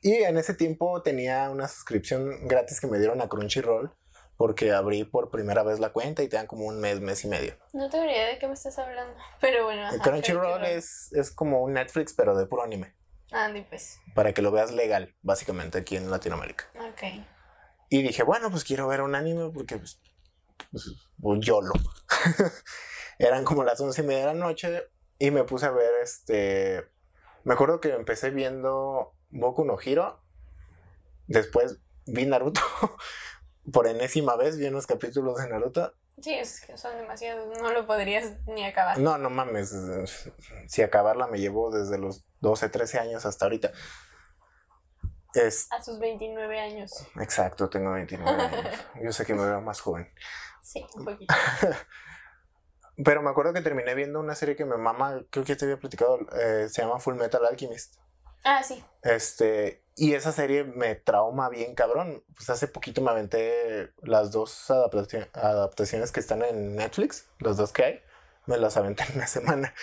Y 0.00 0.14
en 0.14 0.36
ese 0.36 0.54
tiempo 0.54 1.02
tenía 1.02 1.50
una 1.50 1.66
suscripción 1.66 2.46
gratis 2.46 2.80
que 2.80 2.86
me 2.86 2.98
dieron 2.98 3.20
a 3.20 3.28
Crunchyroll. 3.28 3.92
Porque 4.36 4.72
abrí 4.72 5.04
por 5.04 5.30
primera 5.30 5.62
vez 5.62 5.80
la 5.80 5.90
cuenta 5.90 6.22
y 6.22 6.28
te 6.28 6.36
dan 6.36 6.46
como 6.46 6.66
un 6.66 6.78
mes, 6.78 7.00
mes 7.00 7.24
y 7.24 7.28
medio. 7.28 7.56
No 7.72 7.88
tengo 7.88 8.04
idea 8.04 8.28
de 8.28 8.38
qué 8.38 8.46
me 8.46 8.54
estás 8.54 8.78
hablando. 8.78 9.14
Pero 9.40 9.64
bueno. 9.64 9.86
ajá, 9.86 9.98
Crunchyroll 9.98 10.64
es, 10.64 11.12
es 11.12 11.30
como 11.30 11.62
un 11.62 11.72
Netflix, 11.72 12.12
pero 12.14 12.36
de 12.36 12.46
puro 12.46 12.62
anime. 12.62 12.94
Andy, 13.32 13.62
pues. 13.62 13.98
Para 14.14 14.32
que 14.32 14.42
lo 14.42 14.50
veas 14.50 14.72
legal, 14.72 15.14
básicamente, 15.22 15.78
aquí 15.78 15.96
en 15.96 16.10
Latinoamérica. 16.10 16.66
Ok. 16.74 17.24
Y 17.88 18.02
dije, 18.02 18.22
bueno, 18.22 18.50
pues 18.50 18.64
quiero 18.64 18.86
ver 18.88 19.00
un 19.00 19.14
anime 19.14 19.50
porque, 19.52 19.78
pues, 19.78 20.00
pues, 20.70 20.94
pues, 21.20 21.40
YOLO. 21.40 21.72
Eran 23.18 23.44
como 23.44 23.64
las 23.64 23.80
once 23.80 24.02
y 24.02 24.04
media 24.04 24.20
de 24.20 24.26
la 24.26 24.34
noche 24.34 24.84
y 25.18 25.30
me 25.30 25.44
puse 25.44 25.66
a 25.66 25.70
ver 25.70 25.90
este. 26.02 26.84
Me 27.44 27.54
acuerdo 27.54 27.80
que 27.80 27.90
empecé 27.90 28.30
viendo 28.30 29.14
Boku 29.30 29.64
no 29.64 29.78
Hiro. 29.82 30.20
Después 31.26 31.78
vi 32.06 32.26
Naruto. 32.26 32.60
Por 33.72 33.86
enésima 33.86 34.36
vez 34.36 34.56
vi 34.56 34.66
unos 34.66 34.86
capítulos 34.86 35.36
de 35.38 35.48
Naruto. 35.48 35.92
Sí, 36.20 36.32
es 36.34 36.60
que 36.60 36.76
son 36.78 36.96
demasiados. 36.96 37.46
No 37.60 37.70
lo 37.72 37.86
podrías 37.86 38.32
ni 38.46 38.64
acabar. 38.64 38.98
No, 38.98 39.18
no 39.18 39.28
mames. 39.28 39.74
Si 40.66 40.82
acabarla 40.82 41.26
me 41.26 41.38
llevó 41.38 41.70
desde 41.70 41.98
los 41.98 42.24
12, 42.40 42.68
13 42.68 42.98
años 42.98 43.26
hasta 43.26 43.44
ahorita. 43.44 43.72
Es, 45.34 45.70
A 45.70 45.82
sus 45.82 45.98
29 45.98 46.58
años. 46.58 46.92
exacto, 47.20 47.68
tengo 47.68 47.92
29 47.92 48.40
años. 48.42 48.80
Yo 49.02 49.12
sé 49.12 49.26
que 49.26 49.34
me 49.34 49.44
veo 49.44 49.60
más 49.60 49.80
joven. 49.80 50.08
Sí, 50.62 50.86
un 50.94 51.04
poquito. 51.04 51.34
Pero 53.04 53.20
me 53.20 53.28
acuerdo 53.28 53.52
que 53.52 53.60
terminé 53.60 53.94
viendo 53.94 54.18
una 54.18 54.34
serie 54.34 54.56
que 54.56 54.64
mi 54.64 54.76
mamá, 54.78 55.22
creo 55.28 55.44
que 55.44 55.52
ya 55.52 55.58
te 55.58 55.66
había 55.66 55.78
platicado, 55.78 56.18
eh, 56.40 56.68
se 56.70 56.80
llama 56.80 56.98
Full 56.98 57.16
Metal 57.16 57.44
Alchemist. 57.44 57.96
Ah, 58.42 58.62
sí. 58.62 58.82
Este, 59.02 59.84
y 59.96 60.14
esa 60.14 60.30
serie 60.32 60.64
me 60.64 60.94
trauma 60.94 61.48
bien 61.48 61.74
cabrón. 61.74 62.22
Pues 62.36 62.50
hace 62.50 62.68
poquito 62.68 63.00
me 63.00 63.10
aventé 63.10 63.92
las 64.02 64.30
dos 64.30 64.70
adaptaci- 64.70 65.28
adaptaciones 65.32 66.12
que 66.12 66.20
están 66.20 66.42
en 66.42 66.76
Netflix, 66.76 67.26
las 67.40 67.56
dos 67.56 67.72
que 67.72 67.84
hay. 67.84 68.02
Me 68.46 68.56
las 68.58 68.76
aventé 68.76 69.04
en 69.04 69.16
una 69.16 69.26
semana. 69.26 69.74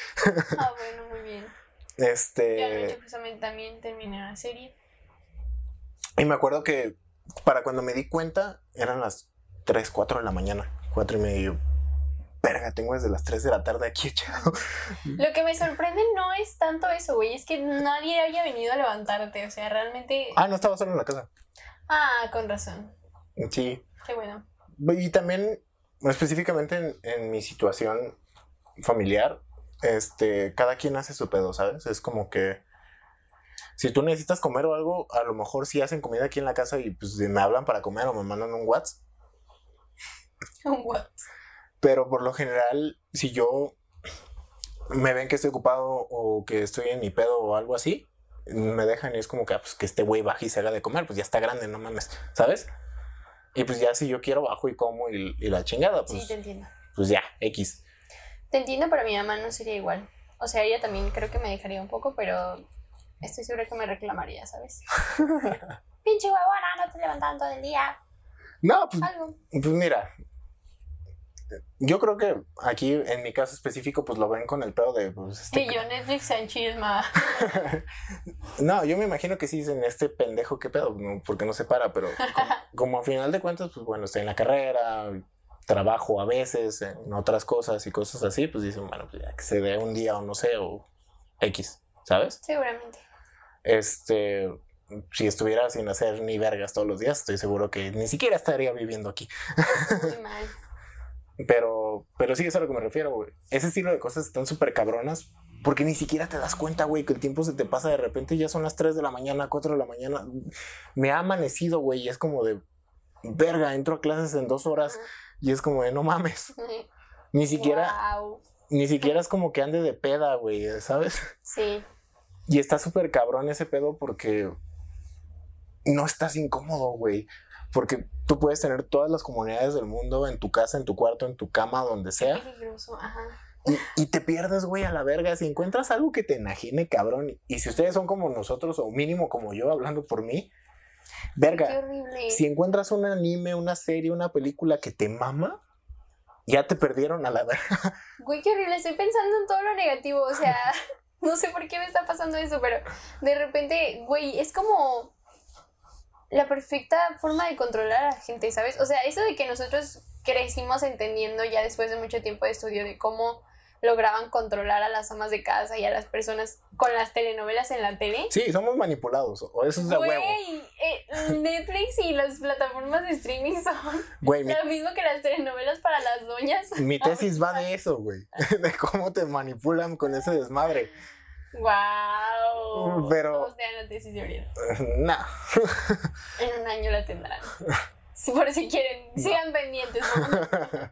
Ah, 0.58 0.72
bueno, 0.77 1.10
muy 1.10 1.22
bien. 1.22 1.41
Yo 1.98 2.05
anoche 2.05 2.13
Este, 2.13 3.00
justamente 3.01 3.39
también 3.41 3.82
terminé 3.82 4.17
una 4.17 4.36
serie. 4.36 4.75
y 6.17 6.25
me 6.25 6.34
acuerdo 6.36 6.63
que 6.63 6.96
para 7.43 7.63
cuando 7.63 7.82
me 7.82 7.93
di 7.93 8.08
cuenta 8.08 8.62
eran 8.74 9.00
las 9.01 9.29
3, 9.65 9.89
4 9.91 10.20
de 10.20 10.24
la 10.25 10.32
mañana, 10.32 10.72
4 10.93 11.17
y 11.17 11.22
media. 11.22 11.60
Verga, 12.44 12.74
tengo 12.74 12.94
desde 12.94 13.10
las 13.10 13.24
3 13.24 13.42
de 13.42 13.50
la 13.50 13.64
tarde 13.64 13.88
aquí 13.88 14.08
echado. 14.10 14.52
Lo 15.06 15.32
que 15.34 15.44
me 15.44 15.56
sorprende 15.56 16.02
no 16.14 16.34
es 16.34 16.58
tanto 16.58 16.90
eso, 16.90 17.16
güey. 17.16 17.34
Es 17.34 17.46
que 17.46 17.62
nadie 17.62 18.20
haya 18.20 18.44
venido 18.44 18.74
a 18.74 18.76
levantarte. 18.76 19.48
O 19.48 19.52
sea, 19.52 19.70
realmente. 19.70 20.28
Ah, 20.36 20.48
no 20.48 20.56
estaba 20.56 20.78
solo 20.78 20.92
en 20.92 20.98
la 20.98 21.06
casa. 21.06 21.30
Ah, 21.88 22.30
con 22.32 22.50
razón. 22.50 22.94
Sí, 23.50 23.84
Qué 24.06 24.14
bueno. 24.14 24.46
Y 24.78 25.10
también, 25.10 25.64
específicamente 26.02 26.78
en, 26.78 27.00
en 27.04 27.32
mi 27.32 27.42
situación 27.42 28.18
familiar, 28.82 29.42
este, 29.82 30.54
cada 30.56 30.78
quien 30.78 30.96
hace 30.98 31.14
su 31.14 31.30
pedo, 31.30 31.54
¿sabes? 31.54 31.86
Es 31.86 32.02
como 32.02 32.30
que 32.30 32.62
si 33.76 33.92
tú 33.92 34.02
necesitas 34.02 34.40
comer 34.40 34.66
o 34.66 34.76
algo, 34.76 35.08
a 35.14 35.24
lo 35.24 35.34
mejor 35.34 35.66
sí 35.66 35.82
hacen 35.82 36.02
comida 36.02 36.26
aquí 36.26 36.40
en 36.40 36.46
la 36.46 36.54
casa 36.54 36.80
y 36.80 36.92
pues 36.92 37.16
me 37.18 37.42
hablan 37.42 37.66
para 37.66 37.82
comer 37.82 38.08
o 38.08 38.14
me 38.14 38.24
mandan 38.24 38.54
un 38.54 38.68
WhatsApp. 38.68 39.02
What? 40.66 41.08
Pero 41.84 42.08
por 42.08 42.22
lo 42.24 42.32
general, 42.32 42.98
si 43.12 43.32
yo 43.32 43.75
me 44.90 45.13
ven 45.13 45.28
que 45.28 45.36
estoy 45.36 45.50
ocupado 45.50 45.86
o 45.86 46.46
que 46.46 46.63
estoy 46.63 46.88
en 46.88 47.02
mi 47.02 47.10
pedo 47.10 47.40
o 47.40 47.58
algo 47.58 47.75
así, 47.75 48.08
me 48.46 48.86
dejan 48.86 49.13
y 49.16 49.20
es 49.20 49.28
como 49.28 49.46
que, 49.46 49.54
ah, 49.54 49.60
pues, 49.60 49.75
que 49.75 49.86
este 49.86 50.02
güey 50.02 50.22
baje 50.22 50.46
y 50.46 50.50
se 50.50 50.62
haga 50.62 50.72
de 50.72 50.82
comer, 50.82 51.06
pues 51.06 51.18
ya 51.18 51.24
está 51.24 51.42
grande, 51.42 51.68
no 51.68 51.80
mames, 51.80 52.10
¿sabes? 52.32 52.68
Y 53.54 53.66
pues 53.66 53.82
ya 53.82 53.94
si 53.96 54.08
yo 54.08 54.22
quiero 54.22 54.44
bajo 54.44 54.70
y 54.70 54.78
como 54.78 55.10
y, 55.10 55.36
y 55.40 55.50
la 55.50 55.66
chingada, 55.66 56.06
pues, 56.06 56.22
Sí, 56.22 56.28
te 56.28 56.36
entiendo. 56.36 56.66
pues 56.96 57.10
ya, 57.10 57.22
X. 57.42 57.84
Te 58.50 58.60
entiendo, 58.60 58.88
pero 58.90 59.04
mi 59.04 59.18
mamá 59.18 59.38
no 59.42 59.52
sería 59.52 59.75
igual. 59.75 60.10
O 60.40 60.48
sea, 60.48 60.63
ella 60.63 60.80
también 60.80 61.10
creo 61.12 61.30
que 61.30 61.40
me 61.40 61.50
dejaría 61.50 61.82
un 61.82 61.90
poco, 61.90 62.16
pero 62.16 62.66
estoy 63.20 63.44
segura 63.44 63.68
que 63.68 63.75
me 63.75 63.86
reclamaría, 63.86 64.46
¿sabes? 64.46 64.80
Pinche 66.04 66.28
huevona, 66.28 66.86
no 66.86 66.92
te 66.94 66.98
levantan 66.98 67.38
todo 67.38 67.50
el 67.50 67.62
día. 67.62 67.98
No, 68.62 68.88
pues, 68.90 69.04
Algo. 69.04 69.36
pues 69.52 69.66
mira. 69.68 70.16
Yo 71.80 72.00
creo 72.00 72.18
que 72.18 72.36
aquí, 72.62 72.94
en 72.94 73.24
mi 73.24 73.34
caso 73.34 73.54
específico, 73.54 74.06
pues 74.06 74.18
lo 74.18 74.30
ven 74.30 74.46
con 74.48 74.64
el 74.64 74.74
pedo 74.74 74.94
de. 74.94 75.12
Pues, 75.12 75.42
este 75.42 75.62
Y 75.62 75.74
yo 75.74 75.84
Netflix 75.84 76.32
en 76.32 76.48
chisma. 76.48 77.04
no, 78.60 78.84
yo 78.86 78.98
me 78.98 79.06
imagino 79.06 79.38
que 79.38 79.48
sí 79.48 79.58
dicen 79.58 79.84
este 79.84 80.10
pendejo, 80.10 80.60
qué 80.60 80.70
pedo, 80.70 80.96
no, 80.98 81.22
porque 81.26 81.46
no 81.46 81.54
se 81.54 81.66
para, 81.66 81.94
pero 81.94 82.10
como, 82.16 82.56
como 82.76 83.00
a 83.00 83.04
final 83.04 83.32
de 83.32 83.40
cuentas, 83.40 83.72
pues 83.74 83.86
bueno, 83.86 84.06
estoy 84.06 84.22
en 84.22 84.28
la 84.28 84.36
carrera, 84.36 85.12
trabajo 85.66 86.20
a 86.22 86.26
veces 86.26 86.82
en 86.82 87.14
otras 87.14 87.46
cosas 87.46 87.86
y 87.88 87.92
cosas 87.92 88.24
así, 88.24 88.48
pues 88.48 88.64
dicen, 88.64 88.88
bueno, 88.88 89.08
pues 89.10 89.22
ya 89.24 89.36
que 89.36 89.44
se 89.44 89.62
dé 89.62 89.78
un 89.78 89.94
día 89.94 90.18
o 90.18 90.22
no 90.22 90.36
sé, 90.36 90.58
o 90.58 90.88
X, 91.40 91.82
¿sabes? 92.06 92.40
Seguramente. 92.44 93.00
Este, 93.64 94.50
si 95.12 95.28
estuviera 95.28 95.70
sin 95.70 95.88
hacer 95.88 96.22
ni 96.22 96.38
vergas 96.38 96.74
todos 96.74 96.88
los 96.88 97.00
días, 97.00 97.20
estoy 97.20 97.38
seguro 97.38 97.72
que 97.72 97.92
ni 97.92 98.08
siquiera 98.08 98.36
estaría 98.36 98.72
viviendo 98.74 99.10
aquí. 99.10 99.28
Muy 100.02 100.18
mal. 100.22 100.46
Pero, 101.48 102.06
pero 102.18 102.36
sí, 102.36 102.46
es 102.46 102.56
a 102.56 102.60
lo 102.60 102.68
que 102.68 102.74
me 102.74 102.80
refiero, 102.80 103.12
güey. 103.12 103.32
Ese 103.50 103.68
estilo 103.68 103.92
de 103.92 104.00
cosas 104.00 104.28
están 104.28 104.46
súper 104.46 104.74
cabronas 104.74 105.32
porque 105.63 105.84
ni 105.86 105.96
siquiera 105.96 106.28
te 106.28 106.38
das 106.38 106.56
cuenta, 106.56 106.84
güey, 106.86 107.06
que 107.06 107.13
el 107.13 107.20
tiempo 107.20 107.44
se 107.44 107.54
te 107.54 107.66
pasa 107.66 107.90
de 107.90 107.98
repente. 107.98 108.38
Ya 108.38 108.50
son 108.50 108.63
las 108.63 108.75
3 108.75 108.96
de 108.96 109.02
la 109.02 109.12
mañana, 109.12 109.48
4 109.50 109.72
de 109.74 109.78
la 109.80 109.86
mañana. 109.86 110.28
Me 110.96 111.12
ha 111.12 111.20
amanecido, 111.20 111.80
güey, 111.80 112.02
y 112.02 112.10
es 112.10 112.18
como 112.18 112.44
de 112.44 112.62
verga. 113.24 113.74
Entro 113.74 113.96
a 113.96 114.02
clases 114.02 114.36
en 114.36 114.48
dos 114.48 114.68
horas 114.68 115.00
y 115.42 115.52
es 115.52 115.62
como 115.62 115.84
de 115.84 115.92
no 115.92 116.04
mames. 116.04 116.54
Ni 117.32 117.48
siquiera, 117.48 117.92
Wow. 118.20 118.42
ni 118.70 118.88
siquiera 118.88 119.20
es 119.20 119.28
como 119.28 119.52
que 119.54 119.63
ande 119.63 119.82
de 119.82 119.94
peda, 119.94 120.36
güey, 120.36 120.68
¿sabes? 120.82 121.20
Sí. 121.42 121.84
Y 122.48 122.60
está 122.60 122.78
súper 122.78 123.10
cabrón 123.10 123.50
ese 123.50 123.66
pedo 123.66 123.98
porque 123.98 124.52
no 125.86 126.06
estás 126.06 126.36
incómodo, 126.36 126.92
güey. 126.92 127.25
Porque 127.74 128.06
tú 128.27 128.39
puedes 128.39 128.62
tener 128.62 128.84
todas 128.84 129.10
las 129.10 129.24
comunidades 129.24 129.74
del 129.74 129.86
mundo 129.86 130.27
en 130.27 130.39
tu 130.39 130.51
casa, 130.51 130.77
en 130.77 130.86
tu 130.86 130.96
cuarto, 130.96 131.25
en 131.25 131.36
tu 131.36 131.50
cama, 131.50 131.82
donde 131.82 132.12
sea. 132.12 132.42
Peligroso, 132.44 132.96
ajá. 132.96 133.22
Y, 133.65 134.01
y 134.01 134.06
te 134.08 134.22
pierdes, 134.22 134.65
güey, 134.65 134.84
a 134.84 134.92
la 134.92 135.03
verga. 135.03 135.36
Si 135.36 135.48
encuentras 135.48 135.89
algo 135.89 136.12
que 136.12 136.24
te 136.24 136.36
enajine, 136.36 136.88
cabrón. 136.88 137.39
Y 137.48 137.60
si 137.60 137.70
ustedes 137.70 137.94
son 137.94 138.08
como 138.08 138.30
nosotros, 138.30 138.77
o 138.80 138.92
mínimo 138.92 139.30
como 139.30 139.53
yo, 139.53 139.72
hablando 139.72 140.06
por 140.06 140.22
mí, 140.22 140.51
Qué 141.03 141.32
verga. 141.36 141.80
horrible. 141.80 142.30
Si 142.30 142.46
encuentras 142.46 142.92
un 142.92 143.06
anime, 143.06 143.56
una 143.56 143.75
serie, 143.75 144.12
una 144.12 144.32
película 144.32 144.80
que 144.80 144.92
te 144.92 145.10
mama, 145.10 145.62
ya 146.46 146.68
te 146.68 146.75
perdieron 146.75 147.25
a 147.25 147.30
la 147.30 147.44
verga. 147.44 147.94
Güey, 148.20 148.42
qué 148.42 148.51
horrible. 148.51 148.75
Estoy 148.75 148.94
pensando 148.94 149.38
en 149.42 149.48
todo 149.48 149.62
lo 149.63 149.75
negativo. 149.75 150.22
O 150.22 150.34
sea, 150.34 150.56
no 151.22 151.36
sé 151.38 151.50
por 151.50 151.68
qué 151.68 151.80
me 151.80 151.86
está 151.86 152.06
pasando 152.06 152.38
eso, 152.38 152.60
pero 152.62 152.77
de 153.22 153.36
repente, 153.36 154.03
güey, 154.08 154.39
es 154.39 154.51
como 154.51 155.15
la 156.34 156.48
perfecta 156.48 156.98
forma 157.22 157.48
de 157.48 157.56
controlar 157.56 158.06
a 158.06 158.10
la 158.12 158.22
gente, 158.22 158.52
¿sabes? 158.52 158.80
O 158.80 158.86
sea, 158.86 159.02
eso 159.02 159.22
de 159.22 159.36
que 159.36 159.48
nosotros 159.48 160.00
crecimos 160.24 160.84
entendiendo 160.84 161.44
ya 161.44 161.62
después 161.62 161.90
de 161.90 161.98
mucho 161.98 162.22
tiempo 162.22 162.46
de 162.46 162.52
estudio 162.52 162.84
de 162.84 162.98
cómo 162.98 163.42
lograban 163.84 164.30
controlar 164.30 164.82
a 164.82 164.90
las 164.90 165.12
amas 165.12 165.30
de 165.30 165.44
casa 165.44 165.78
y 165.78 165.84
a 165.84 165.92
las 165.92 166.06
personas 166.06 166.60
con 166.78 166.92
las 166.94 167.12
telenovelas 167.12 167.70
en 167.72 167.82
la 167.82 167.98
tele. 167.98 168.28
Sí, 168.32 168.52
somos 168.52 168.78
manipulados. 168.78 169.46
O 169.54 169.66
eso 169.66 169.82
es 169.82 169.90
de 169.90 169.98
huevo. 169.98 170.24
Güey, 170.24 170.62
eh, 170.82 171.34
Netflix 171.38 172.00
y 172.00 172.13
las 172.13 172.40
plataformas 172.40 173.02
de 173.04 173.12
streaming 173.12 173.62
son 173.62 173.75
Güey, 174.22 174.46
mi, 174.46 174.54
lo 174.54 174.66
mismo 174.66 174.90
que 174.96 175.02
las 175.02 175.22
telenovelas 175.22 175.80
para 175.80 176.00
las 176.00 176.25
doñas. 176.25 176.72
mi 176.80 176.98
tesis 177.00 177.42
va 177.44 177.60
de 177.60 177.74
eso, 177.74 177.98
güey. 177.98 178.25
De 178.60 178.72
cómo 178.78 179.12
te 179.12 179.25
manipulan 179.25 179.98
con 179.98 180.16
ese 180.16 180.32
desmadre. 180.32 180.90
Wow. 181.60 183.10
Pero- 183.10 183.55
tesis 183.89 184.13
de 184.13 184.22
Oriel. 184.22 184.48
Nah. 184.98 185.25
En 186.39 186.61
un 186.61 186.68
año 186.68 186.89
la 186.92 187.05
tendrán. 187.05 187.39
Si 188.13 188.31
por 188.31 188.51
si 188.53 188.70
quieren, 188.70 189.07
No. 189.16 189.22
sigan 189.24 189.51
pendientes. 189.51 190.01
¿no? 190.16 190.89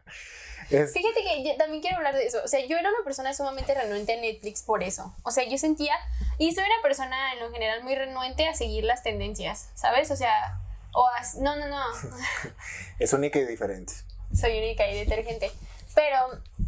Es- 0.70 0.92
Fíjate 0.92 1.22
que 1.22 1.44
yo 1.44 1.56
también 1.56 1.82
quiero 1.82 1.96
hablar 1.98 2.14
de 2.14 2.26
eso. 2.26 2.38
O 2.44 2.48
sea, 2.48 2.64
yo 2.64 2.78
era 2.78 2.88
una 2.88 3.04
persona 3.04 3.34
sumamente 3.34 3.74
renuente 3.74 4.14
a 4.14 4.20
Netflix 4.20 4.62
por 4.62 4.82
eso. 4.82 5.14
O 5.22 5.30
sea, 5.30 5.44
yo 5.44 5.58
sentía, 5.58 5.94
y 6.38 6.52
soy 6.54 6.64
una 6.64 6.80
persona 6.82 7.32
en 7.34 7.40
lo 7.40 7.50
general 7.52 7.82
muy 7.82 7.94
renuente 7.94 8.46
a 8.48 8.54
seguir 8.54 8.84
las 8.84 9.02
tendencias, 9.02 9.68
¿sabes? 9.74 10.10
O 10.10 10.16
sea, 10.16 10.58
o 10.94 11.06
a, 11.06 11.20
no, 11.40 11.56
no, 11.56 11.66
no, 11.68 11.84
es 12.98 13.12
única 13.12 13.38
y 13.38 13.44
diferente. 13.46 13.92
soy 14.34 14.58
única 14.58 14.86
y 14.88 15.04
detergente. 15.04 15.50
Pero, 15.94 16.16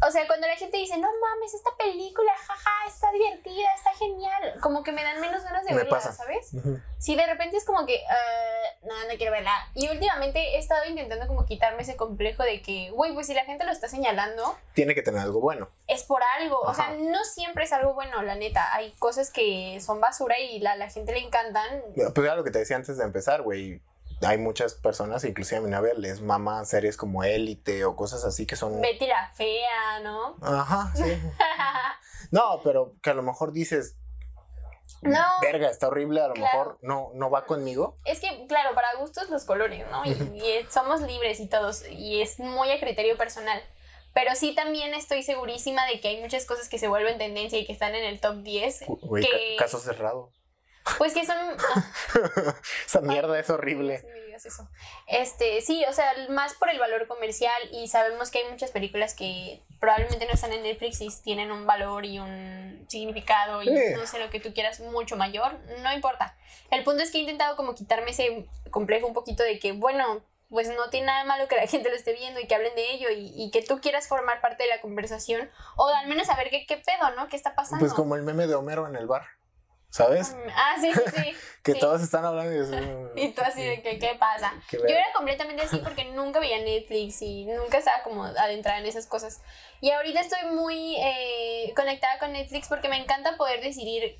o 0.06 0.10
sea, 0.10 0.26
cuando 0.26 0.46
la 0.46 0.56
gente 0.56 0.76
dice, 0.76 0.98
no 0.98 1.08
mames, 1.20 1.54
esta 1.54 1.70
película, 1.78 2.32
jaja, 2.46 2.70
está 2.86 3.10
divertida, 3.12 3.68
está 3.74 3.92
genial, 3.94 4.54
como 4.60 4.82
que 4.82 4.92
me 4.92 5.02
dan 5.02 5.20
menos 5.20 5.42
ganas 5.44 5.64
de 5.64 5.70
Me 5.70 5.78
verla, 5.78 5.90
pasa. 5.90 6.12
¿sabes? 6.12 6.50
Sí, 6.98 7.16
de 7.16 7.26
repente 7.26 7.56
es 7.56 7.64
como 7.64 7.86
que, 7.86 8.02
"Ah, 8.08 8.76
no, 8.82 8.94
no 9.08 9.16
quiero 9.16 9.32
verla. 9.32 9.52
Y 9.74 9.88
últimamente 9.88 10.38
he 10.40 10.58
estado 10.58 10.84
intentando 10.86 11.26
como 11.26 11.46
quitarme 11.46 11.82
ese 11.82 11.96
complejo 11.96 12.42
de 12.42 12.60
que, 12.62 12.90
güey, 12.90 13.14
pues 13.14 13.26
si 13.26 13.34
la 13.34 13.44
gente 13.44 13.64
lo 13.64 13.72
está 13.72 13.88
señalando, 13.88 14.56
Tiene 14.74 14.94
que 14.94 15.02
tener 15.02 15.20
algo 15.20 15.40
bueno. 15.40 15.68
es 15.86 16.02
por 16.04 16.22
algo. 16.38 16.60
O 16.60 16.74
sea, 16.74 16.90
no 16.98 17.24
siempre 17.24 17.64
es 17.64 17.72
algo 17.72 17.94
bueno, 17.94 18.22
la 18.22 18.34
neta. 18.34 18.74
Hay 18.74 18.92
cosas 18.98 19.30
que 19.30 19.80
son 19.80 20.00
basura 20.00 20.38
y 20.38 20.58
la, 20.60 20.76
la 20.76 20.90
gente 20.90 21.12
le 21.12 21.20
encantan. 21.20 21.82
Pues 21.94 22.18
era 22.26 22.36
lo 22.36 22.44
que 22.44 22.50
te 22.50 22.58
decía 22.58 22.76
antes 22.76 22.96
de 22.98 23.04
empezar, 23.04 23.42
güey. 23.42 23.80
Hay 24.24 24.38
muchas 24.38 24.74
personas, 24.74 25.24
inclusive 25.24 25.58
a 25.58 25.60
mi 25.62 25.70
novia, 25.70 25.94
les 25.94 26.20
mama 26.20 26.64
series 26.64 26.96
como 26.96 27.24
Élite 27.24 27.84
o 27.84 27.96
cosas 27.96 28.24
así 28.24 28.46
que 28.46 28.56
son... 28.56 28.80
Betty 28.80 29.06
la 29.06 29.30
fea, 29.34 30.00
¿no? 30.02 30.36
Ajá, 30.42 30.92
sí. 30.94 31.02
No, 32.30 32.60
pero 32.64 32.94
que 33.02 33.10
a 33.10 33.14
lo 33.14 33.22
mejor 33.22 33.52
dices, 33.52 33.96
no, 35.02 35.20
verga, 35.42 35.68
está 35.68 35.88
horrible, 35.88 36.20
a 36.22 36.28
lo 36.28 36.34
Claro. 36.34 36.58
mejor 36.58 36.78
no, 36.82 37.10
no 37.14 37.30
va 37.30 37.44
conmigo. 37.44 37.98
es 38.04 38.20
que, 38.20 38.46
claro, 38.48 38.74
para 38.74 38.94
gustos 38.98 39.28
los 39.30 39.44
colores, 39.44 39.84
¿no? 39.90 40.04
Y, 40.04 40.66
somos 40.70 41.02
libres 41.02 41.38
y 41.40 41.46
todos. 41.48 41.84
Y 41.88 42.22
es 42.22 42.38
muy 42.40 42.70
a 42.70 42.80
criterio 42.80 43.16
personal. 43.18 43.60
Pero 44.14 44.34
sí 44.36 44.54
también 44.54 44.94
estoy 44.94 45.22
segurísima 45.22 45.84
de 45.86 46.00
que 46.00 46.08
hay 46.08 46.20
muchas 46.20 46.46
cosas 46.46 46.68
que 46.68 46.78
se 46.78 46.88
vuelven 46.88 47.18
tendencia 47.18 47.58
y 47.58 47.66
que 47.66 47.72
están 47.72 47.94
en 47.94 48.04
el 48.04 48.20
top 48.20 48.36
10. 48.42 48.84
Güey, 49.02 49.24
que, 49.24 49.56
ca- 49.58 49.64
caso 49.64 49.78
cerrado. 49.78 50.30
Pues 50.98 51.14
que 51.14 51.24
son... 51.24 51.36
Esa 52.86 53.00
mierda 53.00 53.38
es 53.38 53.48
horrible. 53.50 54.00
No 54.02 54.08
me 54.10 54.20
digas 54.26 54.44
eso. 54.46 54.68
Este, 55.06 55.60
sí, 55.62 55.84
o 55.88 55.92
sea, 55.92 56.12
más 56.28 56.54
por 56.54 56.68
el 56.68 56.78
valor 56.78 57.06
comercial 57.06 57.54
y 57.72 57.88
sabemos 57.88 58.30
que 58.30 58.38
hay 58.40 58.50
muchas 58.50 58.70
películas 58.70 59.14
que 59.14 59.62
probablemente 59.80 60.26
no 60.26 60.32
están 60.32 60.52
en 60.52 60.62
Netflix 60.62 61.00
y 61.00 61.08
tienen 61.22 61.50
un 61.52 61.66
valor 61.66 62.04
y 62.04 62.18
un 62.18 62.84
significado 62.88 63.62
y 63.62 63.66
Sí. 63.68 63.94
no 63.96 64.06
sé 64.06 64.18
lo 64.18 64.30
que 64.30 64.40
tú 64.40 64.52
quieras 64.52 64.80
mucho 64.80 65.16
mayor, 65.16 65.58
no 65.82 65.92
importa. 65.92 66.36
El 66.70 66.84
punto 66.84 67.02
es 67.02 67.10
que 67.10 67.18
he 67.18 67.20
intentado 67.22 67.56
como 67.56 67.74
quitarme 67.74 68.10
ese 68.10 68.46
complejo 68.70 69.06
un 69.06 69.14
poquito 69.14 69.42
de 69.42 69.58
que, 69.58 69.72
bueno, 69.72 70.22
pues 70.50 70.68
no 70.68 70.90
tiene 70.90 71.06
nada 71.06 71.24
malo 71.24 71.48
que 71.48 71.56
la 71.56 71.66
gente 71.66 71.88
lo 71.88 71.96
esté 71.96 72.12
viendo 72.12 72.40
y 72.40 72.46
que 72.46 72.54
hablen 72.54 72.74
de 72.74 72.92
ello 72.92 73.08
y, 73.10 73.32
y 73.34 73.50
que 73.50 73.62
tú 73.62 73.80
quieras 73.80 74.06
formar 74.06 74.40
parte 74.40 74.62
de 74.64 74.68
la 74.68 74.80
conversación 74.80 75.50
o 75.76 75.88
al 75.88 76.06
menos 76.06 76.26
saber 76.26 76.50
qué, 76.50 76.64
qué 76.66 76.76
pedo, 76.76 77.10
¿no? 77.16 77.26
¿Qué 77.28 77.36
está 77.36 77.54
pasando? 77.54 77.80
Pues 77.80 77.94
como 77.94 78.14
el 78.16 78.22
meme 78.22 78.46
de 78.46 78.54
Homero 78.54 78.86
en 78.86 78.94
el 78.96 79.06
bar, 79.06 79.26
¿sabes? 79.94 80.34
Ah, 80.56 80.74
sí, 80.80 80.92
sí, 80.92 81.00
sí. 81.14 81.36
Que 81.62 81.72
sí. 81.74 81.78
todos 81.78 82.02
están 82.02 82.24
hablando 82.24 82.52
y 82.52 82.58
eso- 82.58 83.10
Y 83.16 83.28
tú 83.30 83.42
así 83.42 83.62
de 83.62 83.80
que, 83.80 83.96
¿qué 84.00 84.16
pasa? 84.18 84.52
Qué 84.68 84.78
Yo 84.78 84.84
era 84.88 85.06
completamente 85.14 85.62
así 85.62 85.78
porque 85.78 86.04
nunca 86.06 86.40
veía 86.40 86.58
Netflix 86.58 87.22
y 87.22 87.44
nunca 87.44 87.78
estaba 87.78 88.02
como 88.02 88.24
adentrada 88.24 88.80
en 88.80 88.86
esas 88.86 89.06
cosas. 89.06 89.40
Y 89.80 89.92
ahorita 89.92 90.20
estoy 90.20 90.50
muy 90.50 90.96
eh, 90.98 91.72
conectada 91.76 92.18
con 92.18 92.32
Netflix 92.32 92.66
porque 92.66 92.88
me 92.88 92.96
encanta 92.96 93.36
poder 93.36 93.62
decidir 93.62 94.18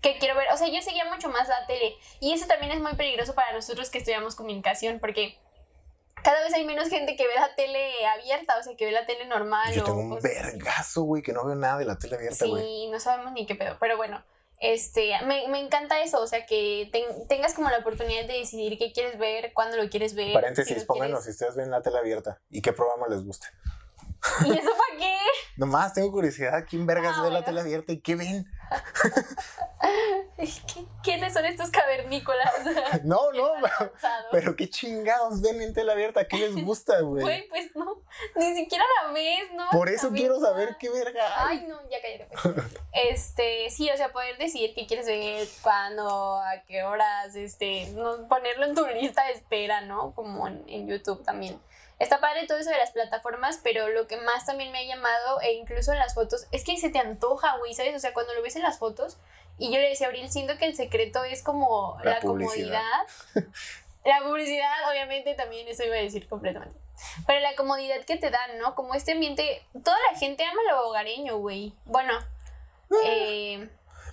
qué 0.00 0.16
quiero 0.18 0.36
ver. 0.36 0.46
O 0.52 0.56
sea, 0.56 0.68
yo 0.68 0.80
seguía 0.80 1.04
mucho 1.06 1.28
más 1.28 1.48
la 1.48 1.66
tele. 1.66 1.96
Y 2.20 2.32
eso 2.32 2.46
también 2.46 2.70
es 2.70 2.80
muy 2.80 2.94
peligroso 2.94 3.34
para 3.34 3.52
nosotros 3.52 3.90
que 3.90 3.98
estudiamos 3.98 4.36
comunicación 4.36 5.00
porque 5.00 5.36
cada 6.22 6.40
vez 6.44 6.54
hay 6.54 6.64
menos 6.64 6.88
gente 6.88 7.16
que 7.16 7.26
ve 7.26 7.34
la 7.34 7.52
tele 7.56 8.06
abierta, 8.06 8.56
o 8.58 8.62
sea, 8.62 8.76
que 8.76 8.86
ve 8.86 8.92
la 8.92 9.04
tele 9.06 9.26
normal. 9.26 9.74
Yo 9.74 9.82
o 9.82 9.84
tengo 9.86 9.98
un 9.98 10.20
vergazo, 10.20 11.02
güey, 11.02 11.20
que 11.22 11.32
no 11.32 11.44
veo 11.44 11.56
nada 11.56 11.78
de 11.78 11.84
la 11.84 11.98
tele 11.98 12.14
abierta, 12.14 12.46
güey. 12.46 12.62
Sí, 12.62 12.88
no 12.92 13.00
sabemos 13.00 13.32
ni 13.32 13.44
qué 13.44 13.54
pedo, 13.56 13.76
pero 13.80 13.96
bueno, 13.96 14.22
este, 14.60 15.10
me, 15.24 15.48
me 15.48 15.60
encanta 15.60 16.00
eso, 16.02 16.20
o 16.20 16.26
sea, 16.26 16.46
que 16.46 16.88
ten- 16.92 17.26
tengas 17.28 17.54
como 17.54 17.68
la 17.70 17.78
oportunidad 17.78 18.26
de 18.26 18.34
decidir 18.38 18.78
qué 18.78 18.92
quieres 18.92 19.18
ver, 19.18 19.52
cuándo 19.54 19.76
lo 19.76 19.88
quieres 19.88 20.14
ver. 20.14 20.32
Paréntesis, 20.32 20.80
si 20.80 20.84
pónganos 20.86 21.24
si 21.24 21.30
ustedes 21.30 21.54
ven 21.56 21.70
la 21.70 21.82
tele 21.82 21.98
abierta 21.98 22.40
y 22.50 22.62
qué 22.62 22.72
programa 22.72 23.06
les 23.08 23.22
gusta. 23.24 23.48
¿Y 24.46 24.50
eso 24.58 24.70
para 24.70 24.98
qué? 24.98 25.16
Nomás 25.56 25.94
tengo 25.94 26.10
curiosidad, 26.10 26.64
¿quién 26.68 26.86
vergas 26.86 27.14
Ah, 27.18 27.22
ve 27.22 27.30
la 27.30 27.44
tele 27.44 27.60
abierta 27.60 27.92
y 27.92 28.00
qué 28.00 28.14
ven? 28.16 28.46
¿Qué- 30.36 30.84
¿Quiénes 31.02 31.32
son 31.32 31.44
estos 31.44 31.70
cavernícolas? 31.70 32.50
No, 33.04 33.30
no, 33.32 33.52
pero 34.32 34.56
qué 34.56 34.68
chingados 34.68 35.40
ven 35.42 35.60
en 35.60 35.72
tele 35.74 35.92
abierta, 35.92 36.26
¿qué 36.26 36.38
les 36.38 36.64
gusta, 36.64 37.00
güey? 37.00 37.22
Güey, 37.22 37.48
pues 37.48 37.74
no, 37.76 38.00
ni 38.34 38.54
siquiera 38.56 38.84
la 39.04 39.12
ves, 39.12 39.52
¿no? 39.54 39.66
Por 39.70 39.88
eso 39.88 40.10
quiero 40.10 40.40
saber 40.40 40.76
qué 40.78 40.88
verga. 40.90 41.22
Ay, 41.46 41.66
no, 41.68 41.78
ya 41.90 41.98
cállate. 42.00 42.28
Pues. 42.42 42.54
Este, 42.92 43.68
sí, 43.70 43.90
o 43.90 43.96
sea, 43.96 44.10
poder 44.12 44.38
decidir 44.38 44.74
qué 44.74 44.86
quieres 44.86 45.06
ver, 45.06 45.46
cuándo, 45.62 46.36
a 46.40 46.62
qué 46.66 46.82
horas, 46.82 47.34
este, 47.36 47.90
no, 47.92 48.26
ponerlo 48.28 48.64
en 48.66 48.74
tu 48.74 48.86
lista 48.86 49.24
de 49.26 49.32
espera, 49.32 49.82
¿no? 49.82 50.12
Como 50.14 50.48
en, 50.48 50.64
en 50.68 50.88
YouTube 50.88 51.22
también. 51.22 51.60
Está 51.98 52.20
padre 52.20 52.46
todo 52.46 52.58
eso 52.58 52.70
de 52.70 52.78
las 52.78 52.90
plataformas, 52.90 53.60
pero 53.62 53.88
lo 53.88 54.06
que 54.06 54.16
más 54.18 54.46
también 54.46 54.72
me 54.72 54.78
ha 54.78 54.84
llamado, 54.84 55.40
e 55.40 55.52
incluso 55.54 55.92
en 55.92 55.98
las 55.98 56.14
fotos, 56.14 56.46
es 56.52 56.64
que 56.64 56.76
se 56.78 56.90
te 56.90 56.98
antoja, 56.98 57.56
güey, 57.58 57.74
¿sabes? 57.74 57.94
O 57.96 57.98
sea, 58.00 58.12
cuando 58.12 58.34
lo 58.34 58.42
ves 58.42 58.56
en 58.56 58.62
las 58.62 58.78
fotos, 58.78 59.16
y 59.58 59.72
yo 59.72 59.78
le 59.78 59.88
decía 59.88 60.06
a 60.06 60.10
Abril, 60.10 60.30
siento 60.30 60.58
que 60.58 60.66
el 60.66 60.76
secreto 60.76 61.24
es 61.24 61.42
como 61.42 61.96
la, 62.04 62.20
comodidad. 62.20 62.82
la 64.04 64.20
publicidad, 64.22 64.70
obviamente, 64.90 65.34
también 65.34 65.66
eso 65.68 65.84
iba 65.84 65.96
a 65.96 66.00
decir 66.00 66.28
completamente. 66.28 66.78
Pero 67.26 67.40
la 67.40 67.54
comodidad 67.56 68.04
que 68.04 68.16
te 68.16 68.30
dan, 68.30 68.58
¿no? 68.58 68.74
Como 68.74 68.94
este 68.94 69.12
ambiente, 69.12 69.62
toda 69.84 69.96
la 70.12 70.18
gente 70.18 70.44
ama 70.44 70.60
lo 70.70 70.88
hogareño, 70.88 71.38
güey. 71.38 71.74
Bueno, 71.84 72.12
Ah. 72.90 72.94
eh, 73.04 73.68